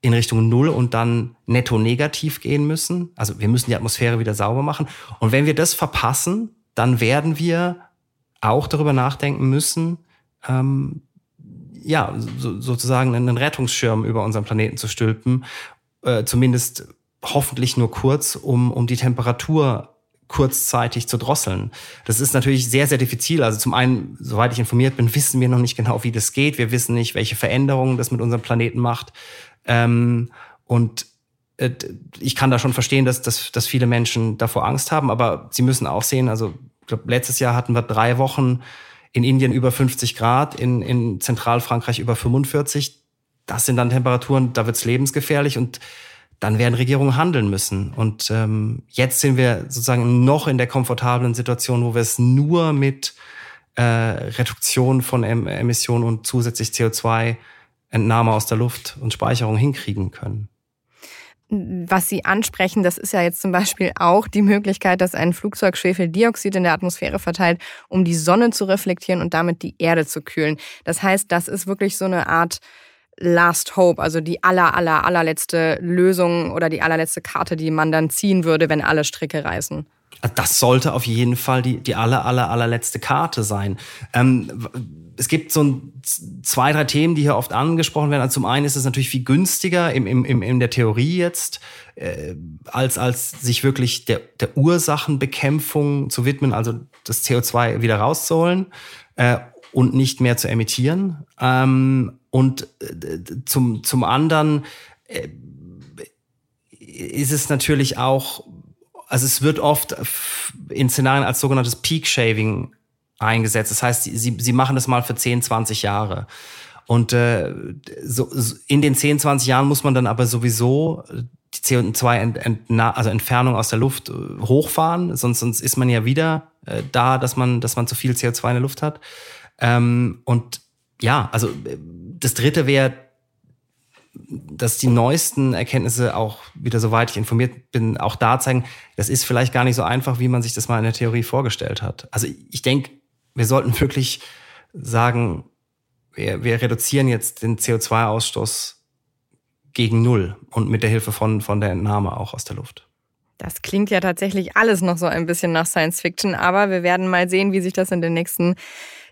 in 0.01 0.13
Richtung 0.13 0.49
Null 0.49 0.69
und 0.69 0.93
dann 0.93 1.35
netto 1.45 1.77
negativ 1.77 2.41
gehen 2.41 2.65
müssen. 2.65 3.09
Also 3.15 3.39
wir 3.39 3.47
müssen 3.47 3.69
die 3.69 3.75
Atmosphäre 3.75 4.19
wieder 4.19 4.33
sauber 4.33 4.63
machen. 4.63 4.87
Und 5.19 5.31
wenn 5.31 5.45
wir 5.45 5.55
das 5.55 5.73
verpassen, 5.73 6.55
dann 6.75 6.99
werden 6.99 7.37
wir 7.37 7.77
auch 8.41 8.67
darüber 8.67 8.93
nachdenken 8.93 9.49
müssen, 9.49 9.99
ähm, 10.47 11.01
ja, 11.83 12.13
so, 12.37 12.59
sozusagen 12.59 13.15
einen 13.15 13.37
Rettungsschirm 13.37 14.05
über 14.05 14.23
unseren 14.23 14.43
Planeten 14.43 14.77
zu 14.77 14.87
stülpen, 14.87 15.45
äh, 16.03 16.25
zumindest 16.25 16.87
hoffentlich 17.23 17.77
nur 17.77 17.91
kurz, 17.91 18.35
um, 18.35 18.71
um 18.71 18.87
die 18.87 18.97
Temperatur 18.97 19.90
kurzzeitig 20.31 21.09
zu 21.09 21.17
drosseln. 21.17 21.71
Das 22.05 22.21
ist 22.21 22.33
natürlich 22.33 22.69
sehr, 22.69 22.87
sehr 22.87 22.97
diffizil. 22.97 23.43
Also 23.43 23.59
zum 23.59 23.73
einen, 23.73 24.15
soweit 24.17 24.53
ich 24.53 24.59
informiert 24.59 24.95
bin, 24.95 25.13
wissen 25.15 25.41
wir 25.41 25.49
noch 25.49 25.59
nicht 25.59 25.75
genau, 25.75 26.05
wie 26.05 26.11
das 26.13 26.31
geht. 26.31 26.57
Wir 26.57 26.71
wissen 26.71 26.95
nicht, 26.95 27.15
welche 27.15 27.35
Veränderungen 27.35 27.97
das 27.97 28.11
mit 28.11 28.21
unserem 28.21 28.41
Planeten 28.41 28.79
macht. 28.79 29.11
Ähm, 29.65 30.31
und 30.63 31.05
äh, 31.57 31.71
ich 32.21 32.37
kann 32.37 32.49
da 32.49 32.59
schon 32.59 32.71
verstehen, 32.71 33.03
dass, 33.03 33.21
dass, 33.21 33.51
dass 33.51 33.67
viele 33.67 33.87
Menschen 33.87 34.37
davor 34.37 34.65
Angst 34.65 34.93
haben, 34.93 35.11
aber 35.11 35.49
sie 35.51 35.63
müssen 35.63 35.85
auch 35.85 36.03
sehen, 36.03 36.29
also 36.29 36.53
ich 36.79 36.87
glaube, 36.87 37.03
letztes 37.07 37.39
Jahr 37.39 37.53
hatten 37.53 37.73
wir 37.73 37.81
drei 37.81 38.17
Wochen 38.17 38.61
in 39.11 39.25
Indien 39.25 39.51
über 39.51 39.73
50 39.73 40.15
Grad, 40.15 40.55
in, 40.55 40.81
in 40.81 41.19
Zentralfrankreich 41.19 41.99
über 41.99 42.15
45. 42.15 43.01
Das 43.45 43.65
sind 43.65 43.75
dann 43.75 43.89
Temperaturen, 43.89 44.53
da 44.53 44.65
wird's 44.65 44.85
lebensgefährlich 44.85 45.57
und 45.57 45.81
dann 46.41 46.57
werden 46.57 46.73
Regierungen 46.73 47.15
handeln 47.15 47.49
müssen. 47.49 47.93
Und 47.93 48.29
ähm, 48.31 48.83
jetzt 48.89 49.21
sind 49.21 49.37
wir 49.37 49.65
sozusagen 49.69 50.25
noch 50.25 50.47
in 50.47 50.57
der 50.57 50.67
komfortablen 50.67 51.33
Situation, 51.33 51.85
wo 51.85 51.93
wir 51.93 52.01
es 52.01 52.19
nur 52.19 52.73
mit 52.73 53.13
äh, 53.75 53.83
Reduktion 53.83 55.01
von 55.01 55.23
em 55.23 55.47
Emissionen 55.47 56.03
und 56.03 56.27
zusätzlich 56.27 56.69
CO2-Entnahme 56.69 58.33
aus 58.33 58.47
der 58.47 58.57
Luft 58.57 58.97
und 58.99 59.13
Speicherung 59.13 59.55
hinkriegen 59.55 60.11
können 60.11 60.49
was 61.51 62.07
Sie 62.07 62.23
ansprechen, 62.23 62.81
das 62.81 62.97
ist 62.97 63.11
ja 63.11 63.21
jetzt 63.21 63.41
zum 63.41 63.51
Beispiel 63.51 63.91
auch 63.95 64.29
die 64.29 64.41
Möglichkeit, 64.41 65.01
dass 65.01 65.13
ein 65.13 65.33
Flugzeug 65.33 65.75
Schwefeldioxid 65.75 66.55
in 66.55 66.63
der 66.63 66.71
Atmosphäre 66.71 67.19
verteilt, 67.19 67.61
um 67.89 68.05
die 68.05 68.15
Sonne 68.15 68.51
zu 68.51 68.63
reflektieren 68.63 69.21
und 69.21 69.33
damit 69.33 69.61
die 69.61 69.75
Erde 69.77 70.05
zu 70.05 70.21
kühlen. 70.21 70.55
Das 70.85 71.03
heißt, 71.03 71.29
das 71.29 71.49
ist 71.49 71.67
wirklich 71.67 71.97
so 71.97 72.05
eine 72.05 72.27
Art 72.27 72.59
Last 73.21 73.75
Hope, 73.77 74.01
also 74.01 74.19
die 74.21 74.43
aller, 74.43 74.75
aller, 74.75 75.05
allerletzte 75.05 75.77
Lösung 75.81 76.51
oder 76.51 76.69
die 76.69 76.81
allerletzte 76.81 77.21
Karte, 77.21 77.55
die 77.55 77.71
man 77.71 77.91
dann 77.91 78.09
ziehen 78.09 78.43
würde, 78.43 78.69
wenn 78.69 78.81
alle 78.81 79.03
Stricke 79.03 79.45
reißen. 79.45 79.85
Das 80.35 80.59
sollte 80.59 80.93
auf 80.93 81.07
jeden 81.07 81.35
Fall 81.35 81.61
die, 81.61 81.77
die 81.77 81.95
aller, 81.95 82.25
aller, 82.25 82.49
allerletzte 82.49 82.99
Karte 82.99 83.43
sein. 83.43 83.77
Ähm, 84.13 84.67
es 85.17 85.27
gibt 85.27 85.51
so 85.51 85.63
ein, 85.63 85.93
zwei, 86.43 86.71
drei 86.71 86.83
Themen, 86.83 87.15
die 87.15 87.21
hier 87.23 87.35
oft 87.35 87.53
angesprochen 87.53 88.11
werden. 88.11 88.21
Also 88.21 88.35
zum 88.35 88.45
einen 88.45 88.65
ist 88.65 88.75
es 88.75 88.85
natürlich 88.85 89.09
viel 89.09 89.23
günstiger 89.23 89.93
im, 89.93 90.07
im, 90.07 90.25
im, 90.25 90.41
in 90.41 90.59
der 90.59 90.69
Theorie 90.69 91.17
jetzt, 91.17 91.59
äh, 91.95 92.35
als, 92.65 92.97
als 92.97 93.31
sich 93.31 93.63
wirklich 93.63 94.05
der, 94.05 94.21
der 94.39 94.55
Ursachenbekämpfung 94.57 96.09
zu 96.09 96.25
widmen, 96.25 96.53
also 96.53 96.73
das 97.03 97.23
CO2 97.23 97.81
wieder 97.81 97.97
rauszuholen 97.97 98.67
äh, 99.15 99.37
und 99.73 99.93
nicht 99.93 100.21
mehr 100.21 100.37
zu 100.37 100.47
emittieren. 100.47 101.25
Ähm, 101.39 102.19
und 102.31 102.67
äh, 102.79 103.19
zum, 103.45 103.83
zum 103.83 104.03
anderen 104.03 104.65
äh, 105.05 105.27
ist 106.79 107.31
es 107.31 107.49
natürlich 107.49 107.97
auch, 107.97 108.45
also 109.07 109.25
es 109.25 109.41
wird 109.41 109.59
oft 109.59 109.95
in 110.69 110.89
Szenarien 110.89 111.25
als 111.25 111.39
sogenanntes 111.39 111.75
Peak 111.75 112.07
Shaving 112.07 112.73
eingesetzt. 113.19 113.69
Das 113.69 113.83
heißt, 113.83 114.05
sie, 114.05 114.37
sie 114.39 114.53
machen 114.53 114.75
das 114.75 114.87
mal 114.87 115.03
für 115.03 115.13
10, 115.13 115.43
20 115.43 115.83
Jahre. 115.83 116.25
Und 116.87 117.13
äh, 117.13 117.53
so, 118.03 118.29
in 118.67 118.81
den 118.81 118.95
10, 118.95 119.19
20 119.19 119.47
Jahren 119.47 119.67
muss 119.67 119.83
man 119.83 119.93
dann 119.93 120.07
aber 120.07 120.25
sowieso 120.25 121.03
die 121.53 121.59
CO2 121.59 122.17
ent, 122.17 122.37
ent, 122.37 122.79
also 122.79 123.09
Entfernung 123.09 123.55
aus 123.55 123.69
der 123.69 123.79
Luft 123.79 124.09
äh, 124.09 124.13
hochfahren, 124.41 125.15
sonst, 125.17 125.39
sonst 125.39 125.59
ist 125.59 125.77
man 125.77 125.89
ja 125.89 126.05
wieder 126.05 126.51
äh, 126.65 126.81
da, 126.91 127.17
dass 127.17 127.35
man, 127.35 127.61
dass 127.61 127.75
man 127.75 127.87
zu 127.87 127.95
viel 127.95 128.13
CO2 128.13 128.47
in 128.47 128.53
der 128.55 128.61
Luft 128.61 128.81
hat. 128.81 129.01
Ähm, 129.59 130.21
und 130.23 130.61
ja, 131.01 131.29
also 131.31 131.49
äh, 131.49 131.77
das 132.19 132.33
dritte 132.33 132.67
wäre, 132.67 132.93
dass 134.13 134.77
die 134.77 134.87
neuesten 134.87 135.53
Erkenntnisse 135.53 136.15
auch 136.15 136.39
wieder, 136.53 136.79
soweit 136.79 137.11
ich 137.11 137.17
informiert 137.17 137.71
bin, 137.71 137.97
auch 137.97 138.15
da 138.15 138.39
zeigen, 138.39 138.65
das 138.95 139.09
ist 139.09 139.23
vielleicht 139.23 139.53
gar 139.53 139.63
nicht 139.63 139.75
so 139.75 139.83
einfach, 139.83 140.19
wie 140.19 140.27
man 140.27 140.41
sich 140.41 140.53
das 140.53 140.67
mal 140.67 140.77
in 140.77 140.83
der 140.83 140.93
Theorie 140.93 141.23
vorgestellt 141.23 141.81
hat. 141.81 142.07
Also 142.11 142.27
ich 142.51 142.61
denke, 142.61 142.91
wir 143.35 143.45
sollten 143.45 143.79
wirklich 143.79 144.21
sagen, 144.73 145.45
wir, 146.13 146.43
wir 146.43 146.61
reduzieren 146.61 147.07
jetzt 147.07 147.41
den 147.41 147.57
CO2-Ausstoß 147.57 148.75
gegen 149.73 150.01
Null 150.01 150.35
und 150.49 150.69
mit 150.69 150.83
der 150.83 150.89
Hilfe 150.89 151.13
von, 151.13 151.39
von 151.39 151.61
der 151.61 151.71
Entnahme 151.71 152.17
auch 152.17 152.33
aus 152.33 152.43
der 152.43 152.57
Luft. 152.57 152.87
Das 153.37 153.61
klingt 153.61 153.89
ja 153.89 154.01
tatsächlich 154.01 154.55
alles 154.55 154.81
noch 154.81 154.97
so 154.97 155.07
ein 155.07 155.25
bisschen 155.25 155.51
nach 155.51 155.65
Science 155.65 156.01
Fiction, 156.01 156.35
aber 156.35 156.69
wir 156.69 156.83
werden 156.83 157.07
mal 157.07 157.29
sehen, 157.29 157.53
wie 157.53 157.61
sich 157.61 157.73
das 157.73 157.91
in 157.91 158.01
den 158.01 158.13
nächsten 158.13 158.55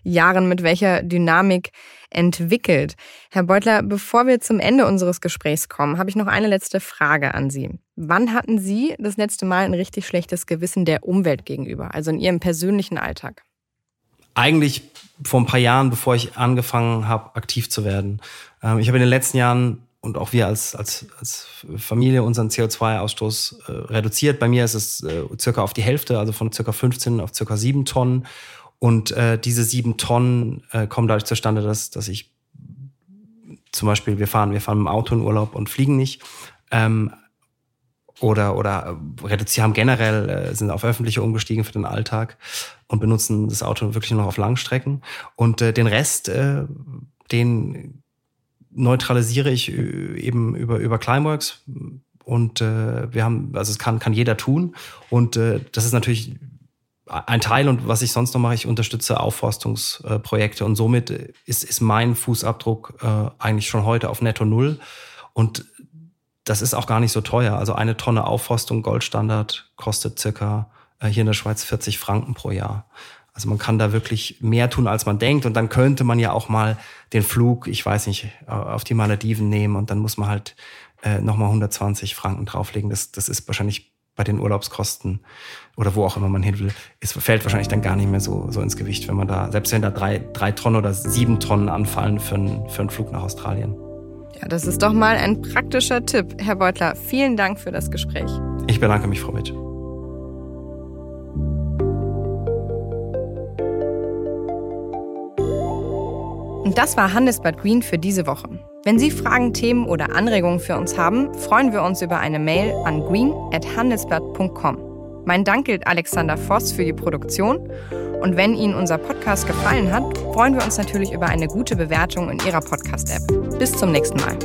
Jahren 0.02 0.48
mit 0.48 0.62
welcher 0.62 1.02
Dynamik 1.02 1.70
entwickelt. 2.10 2.94
Herr 3.30 3.44
Beutler, 3.44 3.82
bevor 3.82 4.26
wir 4.26 4.40
zum 4.40 4.58
Ende 4.60 4.86
unseres 4.86 5.20
Gesprächs 5.20 5.68
kommen, 5.68 5.98
habe 5.98 6.10
ich 6.10 6.16
noch 6.16 6.26
eine 6.26 6.48
letzte 6.48 6.80
Frage 6.80 7.34
an 7.34 7.50
Sie. 7.50 7.70
Wann 7.96 8.34
hatten 8.34 8.58
Sie 8.58 8.94
das 8.98 9.16
letzte 9.16 9.46
Mal 9.46 9.64
ein 9.64 9.74
richtig 9.74 10.06
schlechtes 10.06 10.46
Gewissen 10.46 10.84
der 10.84 11.04
Umwelt 11.04 11.44
gegenüber, 11.44 11.94
also 11.94 12.10
in 12.10 12.18
Ihrem 12.18 12.40
persönlichen 12.40 12.98
Alltag? 12.98 13.42
Eigentlich 14.34 14.82
vor 15.22 15.40
ein 15.40 15.46
paar 15.46 15.60
Jahren, 15.60 15.90
bevor 15.90 16.14
ich 16.14 16.36
angefangen 16.36 17.06
habe, 17.06 17.36
aktiv 17.36 17.70
zu 17.70 17.84
werden. 17.84 18.20
Ähm, 18.62 18.78
ich 18.78 18.88
habe 18.88 18.98
in 18.98 19.02
den 19.02 19.08
letzten 19.08 19.36
Jahren 19.36 19.82
und 20.00 20.16
auch 20.16 20.32
wir 20.32 20.46
als, 20.46 20.74
als, 20.74 21.06
als 21.18 21.46
Familie 21.76 22.22
unseren 22.22 22.48
CO2-Ausstoß 22.48 23.68
äh, 23.68 23.72
reduziert. 23.92 24.38
Bei 24.38 24.48
mir 24.48 24.64
ist 24.64 24.74
es 24.74 25.02
äh, 25.02 25.24
circa 25.38 25.62
auf 25.62 25.74
die 25.74 25.82
Hälfte, 25.82 26.18
also 26.18 26.32
von 26.32 26.52
circa 26.52 26.72
15 26.72 27.20
auf 27.20 27.34
circa 27.34 27.56
7 27.56 27.84
Tonnen. 27.84 28.26
Und 28.80 29.12
äh, 29.12 29.38
diese 29.38 29.62
sieben 29.62 29.98
Tonnen 29.98 30.64
äh, 30.72 30.86
kommen 30.88 31.06
dadurch 31.06 31.26
zustande, 31.26 31.62
dass, 31.62 31.90
dass 31.90 32.08
ich 32.08 32.32
zum 33.72 33.86
Beispiel, 33.86 34.18
wir 34.18 34.26
fahren, 34.26 34.52
wir 34.52 34.60
fahren 34.60 34.78
im 34.78 34.88
Auto 34.88 35.14
in 35.14 35.20
Urlaub 35.20 35.54
und 35.54 35.68
fliegen 35.68 35.96
nicht. 35.96 36.22
Ähm, 36.72 37.12
oder 38.20 38.56
oder 38.56 38.98
äh, 39.22 39.26
reduzieren 39.26 39.64
haben 39.64 39.72
generell 39.72 40.28
äh, 40.28 40.54
sind 40.54 40.70
auf 40.70 40.84
öffentliche 40.84 41.22
umgestiegen 41.22 41.64
für 41.64 41.72
den 41.72 41.84
Alltag 41.84 42.36
und 42.86 43.00
benutzen 43.00 43.48
das 43.48 43.62
Auto 43.62 43.94
wirklich 43.94 44.10
nur 44.10 44.20
noch 44.20 44.28
auf 44.28 44.36
Langstrecken 44.36 45.02
und 45.36 45.62
äh, 45.62 45.72
den 45.72 45.86
Rest 45.86 46.28
äh, 46.28 46.64
den 47.32 48.02
neutralisiere 48.70 49.50
ich 49.50 49.72
äh, 49.72 50.20
eben 50.20 50.54
über 50.54 50.78
über 50.78 50.98
Climeworks 50.98 51.62
und 52.24 52.60
äh, 52.60 53.12
wir 53.12 53.24
haben 53.24 53.52
also 53.54 53.72
es 53.72 53.78
kann 53.78 53.98
kann 53.98 54.12
jeder 54.12 54.36
tun 54.36 54.76
und 55.08 55.36
äh, 55.36 55.60
das 55.72 55.86
ist 55.86 55.92
natürlich 55.92 56.36
ein 57.10 57.40
Teil 57.40 57.68
und 57.68 57.88
was 57.88 58.02
ich 58.02 58.12
sonst 58.12 58.34
noch 58.34 58.40
mache, 58.40 58.54
ich 58.54 58.66
unterstütze 58.66 59.18
Aufforstungsprojekte 59.20 60.64
und 60.64 60.76
somit 60.76 61.10
ist, 61.10 61.64
ist 61.64 61.80
mein 61.80 62.14
Fußabdruck 62.14 62.94
äh, 63.02 63.30
eigentlich 63.38 63.68
schon 63.68 63.84
heute 63.84 64.10
auf 64.10 64.22
netto 64.22 64.44
null 64.44 64.78
und 65.32 65.64
das 66.44 66.62
ist 66.62 66.74
auch 66.74 66.86
gar 66.86 67.00
nicht 67.00 67.12
so 67.12 67.20
teuer. 67.20 67.56
Also 67.56 67.74
eine 67.74 67.96
Tonne 67.96 68.26
Aufforstung 68.26 68.82
Goldstandard 68.82 69.70
kostet 69.76 70.18
circa 70.18 70.70
äh, 70.98 71.08
hier 71.08 71.22
in 71.22 71.26
der 71.26 71.34
Schweiz 71.34 71.64
40 71.64 71.98
Franken 71.98 72.34
pro 72.34 72.50
Jahr. 72.50 72.88
Also 73.32 73.48
man 73.48 73.58
kann 73.58 73.78
da 73.78 73.92
wirklich 73.92 74.38
mehr 74.40 74.68
tun, 74.70 74.86
als 74.86 75.06
man 75.06 75.18
denkt. 75.18 75.46
Und 75.46 75.54
dann 75.54 75.68
könnte 75.68 76.04
man 76.04 76.18
ja 76.18 76.32
auch 76.32 76.48
mal 76.48 76.76
den 77.12 77.22
Flug, 77.22 77.68
ich 77.68 77.84
weiß 77.84 78.06
nicht, 78.06 78.28
auf 78.46 78.84
die 78.84 78.94
Malediven 78.94 79.48
nehmen 79.48 79.76
und 79.76 79.90
dann 79.90 79.98
muss 79.98 80.16
man 80.16 80.28
halt 80.28 80.56
äh, 81.02 81.20
nochmal 81.20 81.48
120 81.48 82.14
Franken 82.14 82.46
drauflegen. 82.46 82.90
Das, 82.90 83.12
das 83.12 83.28
ist 83.28 83.46
wahrscheinlich 83.46 83.89
bei 84.20 84.24
den 84.24 84.38
Urlaubskosten 84.38 85.20
oder 85.78 85.94
wo 85.94 86.04
auch 86.04 86.18
immer 86.18 86.28
man 86.28 86.42
hin 86.42 86.58
will, 86.58 86.72
es 87.00 87.12
fällt 87.12 87.42
wahrscheinlich 87.42 87.68
dann 87.68 87.80
gar 87.80 87.96
nicht 87.96 88.10
mehr 88.10 88.20
so, 88.20 88.48
so 88.50 88.60
ins 88.60 88.76
Gewicht, 88.76 89.08
wenn 89.08 89.16
man 89.16 89.26
da, 89.26 89.50
selbst 89.50 89.72
wenn 89.72 89.80
da 89.80 89.88
drei, 89.88 90.22
drei 90.34 90.52
Tonnen 90.52 90.76
oder 90.76 90.92
sieben 90.92 91.40
Tonnen 91.40 91.70
anfallen 91.70 92.20
für 92.20 92.34
einen, 92.34 92.68
für 92.68 92.82
einen 92.82 92.90
Flug 92.90 93.12
nach 93.12 93.22
Australien. 93.22 93.74
Ja, 94.38 94.46
das 94.46 94.66
ist 94.66 94.82
doch 94.82 94.92
mal 94.92 95.16
ein 95.16 95.40
praktischer 95.40 96.04
Tipp. 96.04 96.34
Herr 96.38 96.56
Beutler, 96.56 96.96
vielen 96.96 97.38
Dank 97.38 97.58
für 97.58 97.72
das 97.72 97.90
Gespräch. 97.90 98.30
Ich 98.66 98.78
bedanke 98.78 99.06
mich, 99.08 99.22
Frau 99.22 99.34
Witt. 99.34 99.52
Und 106.66 106.76
das 106.76 106.98
war 106.98 107.14
Handelsblatt 107.14 107.56
Green 107.56 107.80
für 107.80 107.96
diese 107.96 108.26
Woche. 108.26 108.50
Wenn 108.82 108.98
Sie 108.98 109.10
Fragen, 109.10 109.52
Themen 109.52 109.86
oder 109.86 110.16
Anregungen 110.16 110.58
für 110.58 110.76
uns 110.76 110.96
haben, 110.96 111.34
freuen 111.34 111.70
wir 111.72 111.82
uns 111.82 112.00
über 112.00 112.18
eine 112.18 112.38
Mail 112.38 112.72
an 112.86 113.00
green.handelsblatt.com. 113.00 115.22
Mein 115.26 115.44
Dank 115.44 115.66
gilt 115.66 115.86
Alexander 115.86 116.38
Voss 116.38 116.72
für 116.72 116.86
die 116.86 116.94
Produktion. 116.94 117.70
Und 118.22 118.38
wenn 118.38 118.54
Ihnen 118.54 118.74
unser 118.74 118.96
Podcast 118.96 119.46
gefallen 119.46 119.92
hat, 119.92 120.16
freuen 120.32 120.54
wir 120.54 120.64
uns 120.64 120.78
natürlich 120.78 121.12
über 121.12 121.26
eine 121.26 121.46
gute 121.46 121.76
Bewertung 121.76 122.30
in 122.30 122.38
Ihrer 122.38 122.60
Podcast-App. 122.60 123.58
Bis 123.58 123.72
zum 123.72 123.92
nächsten 123.92 124.18
Mal. 124.18 124.38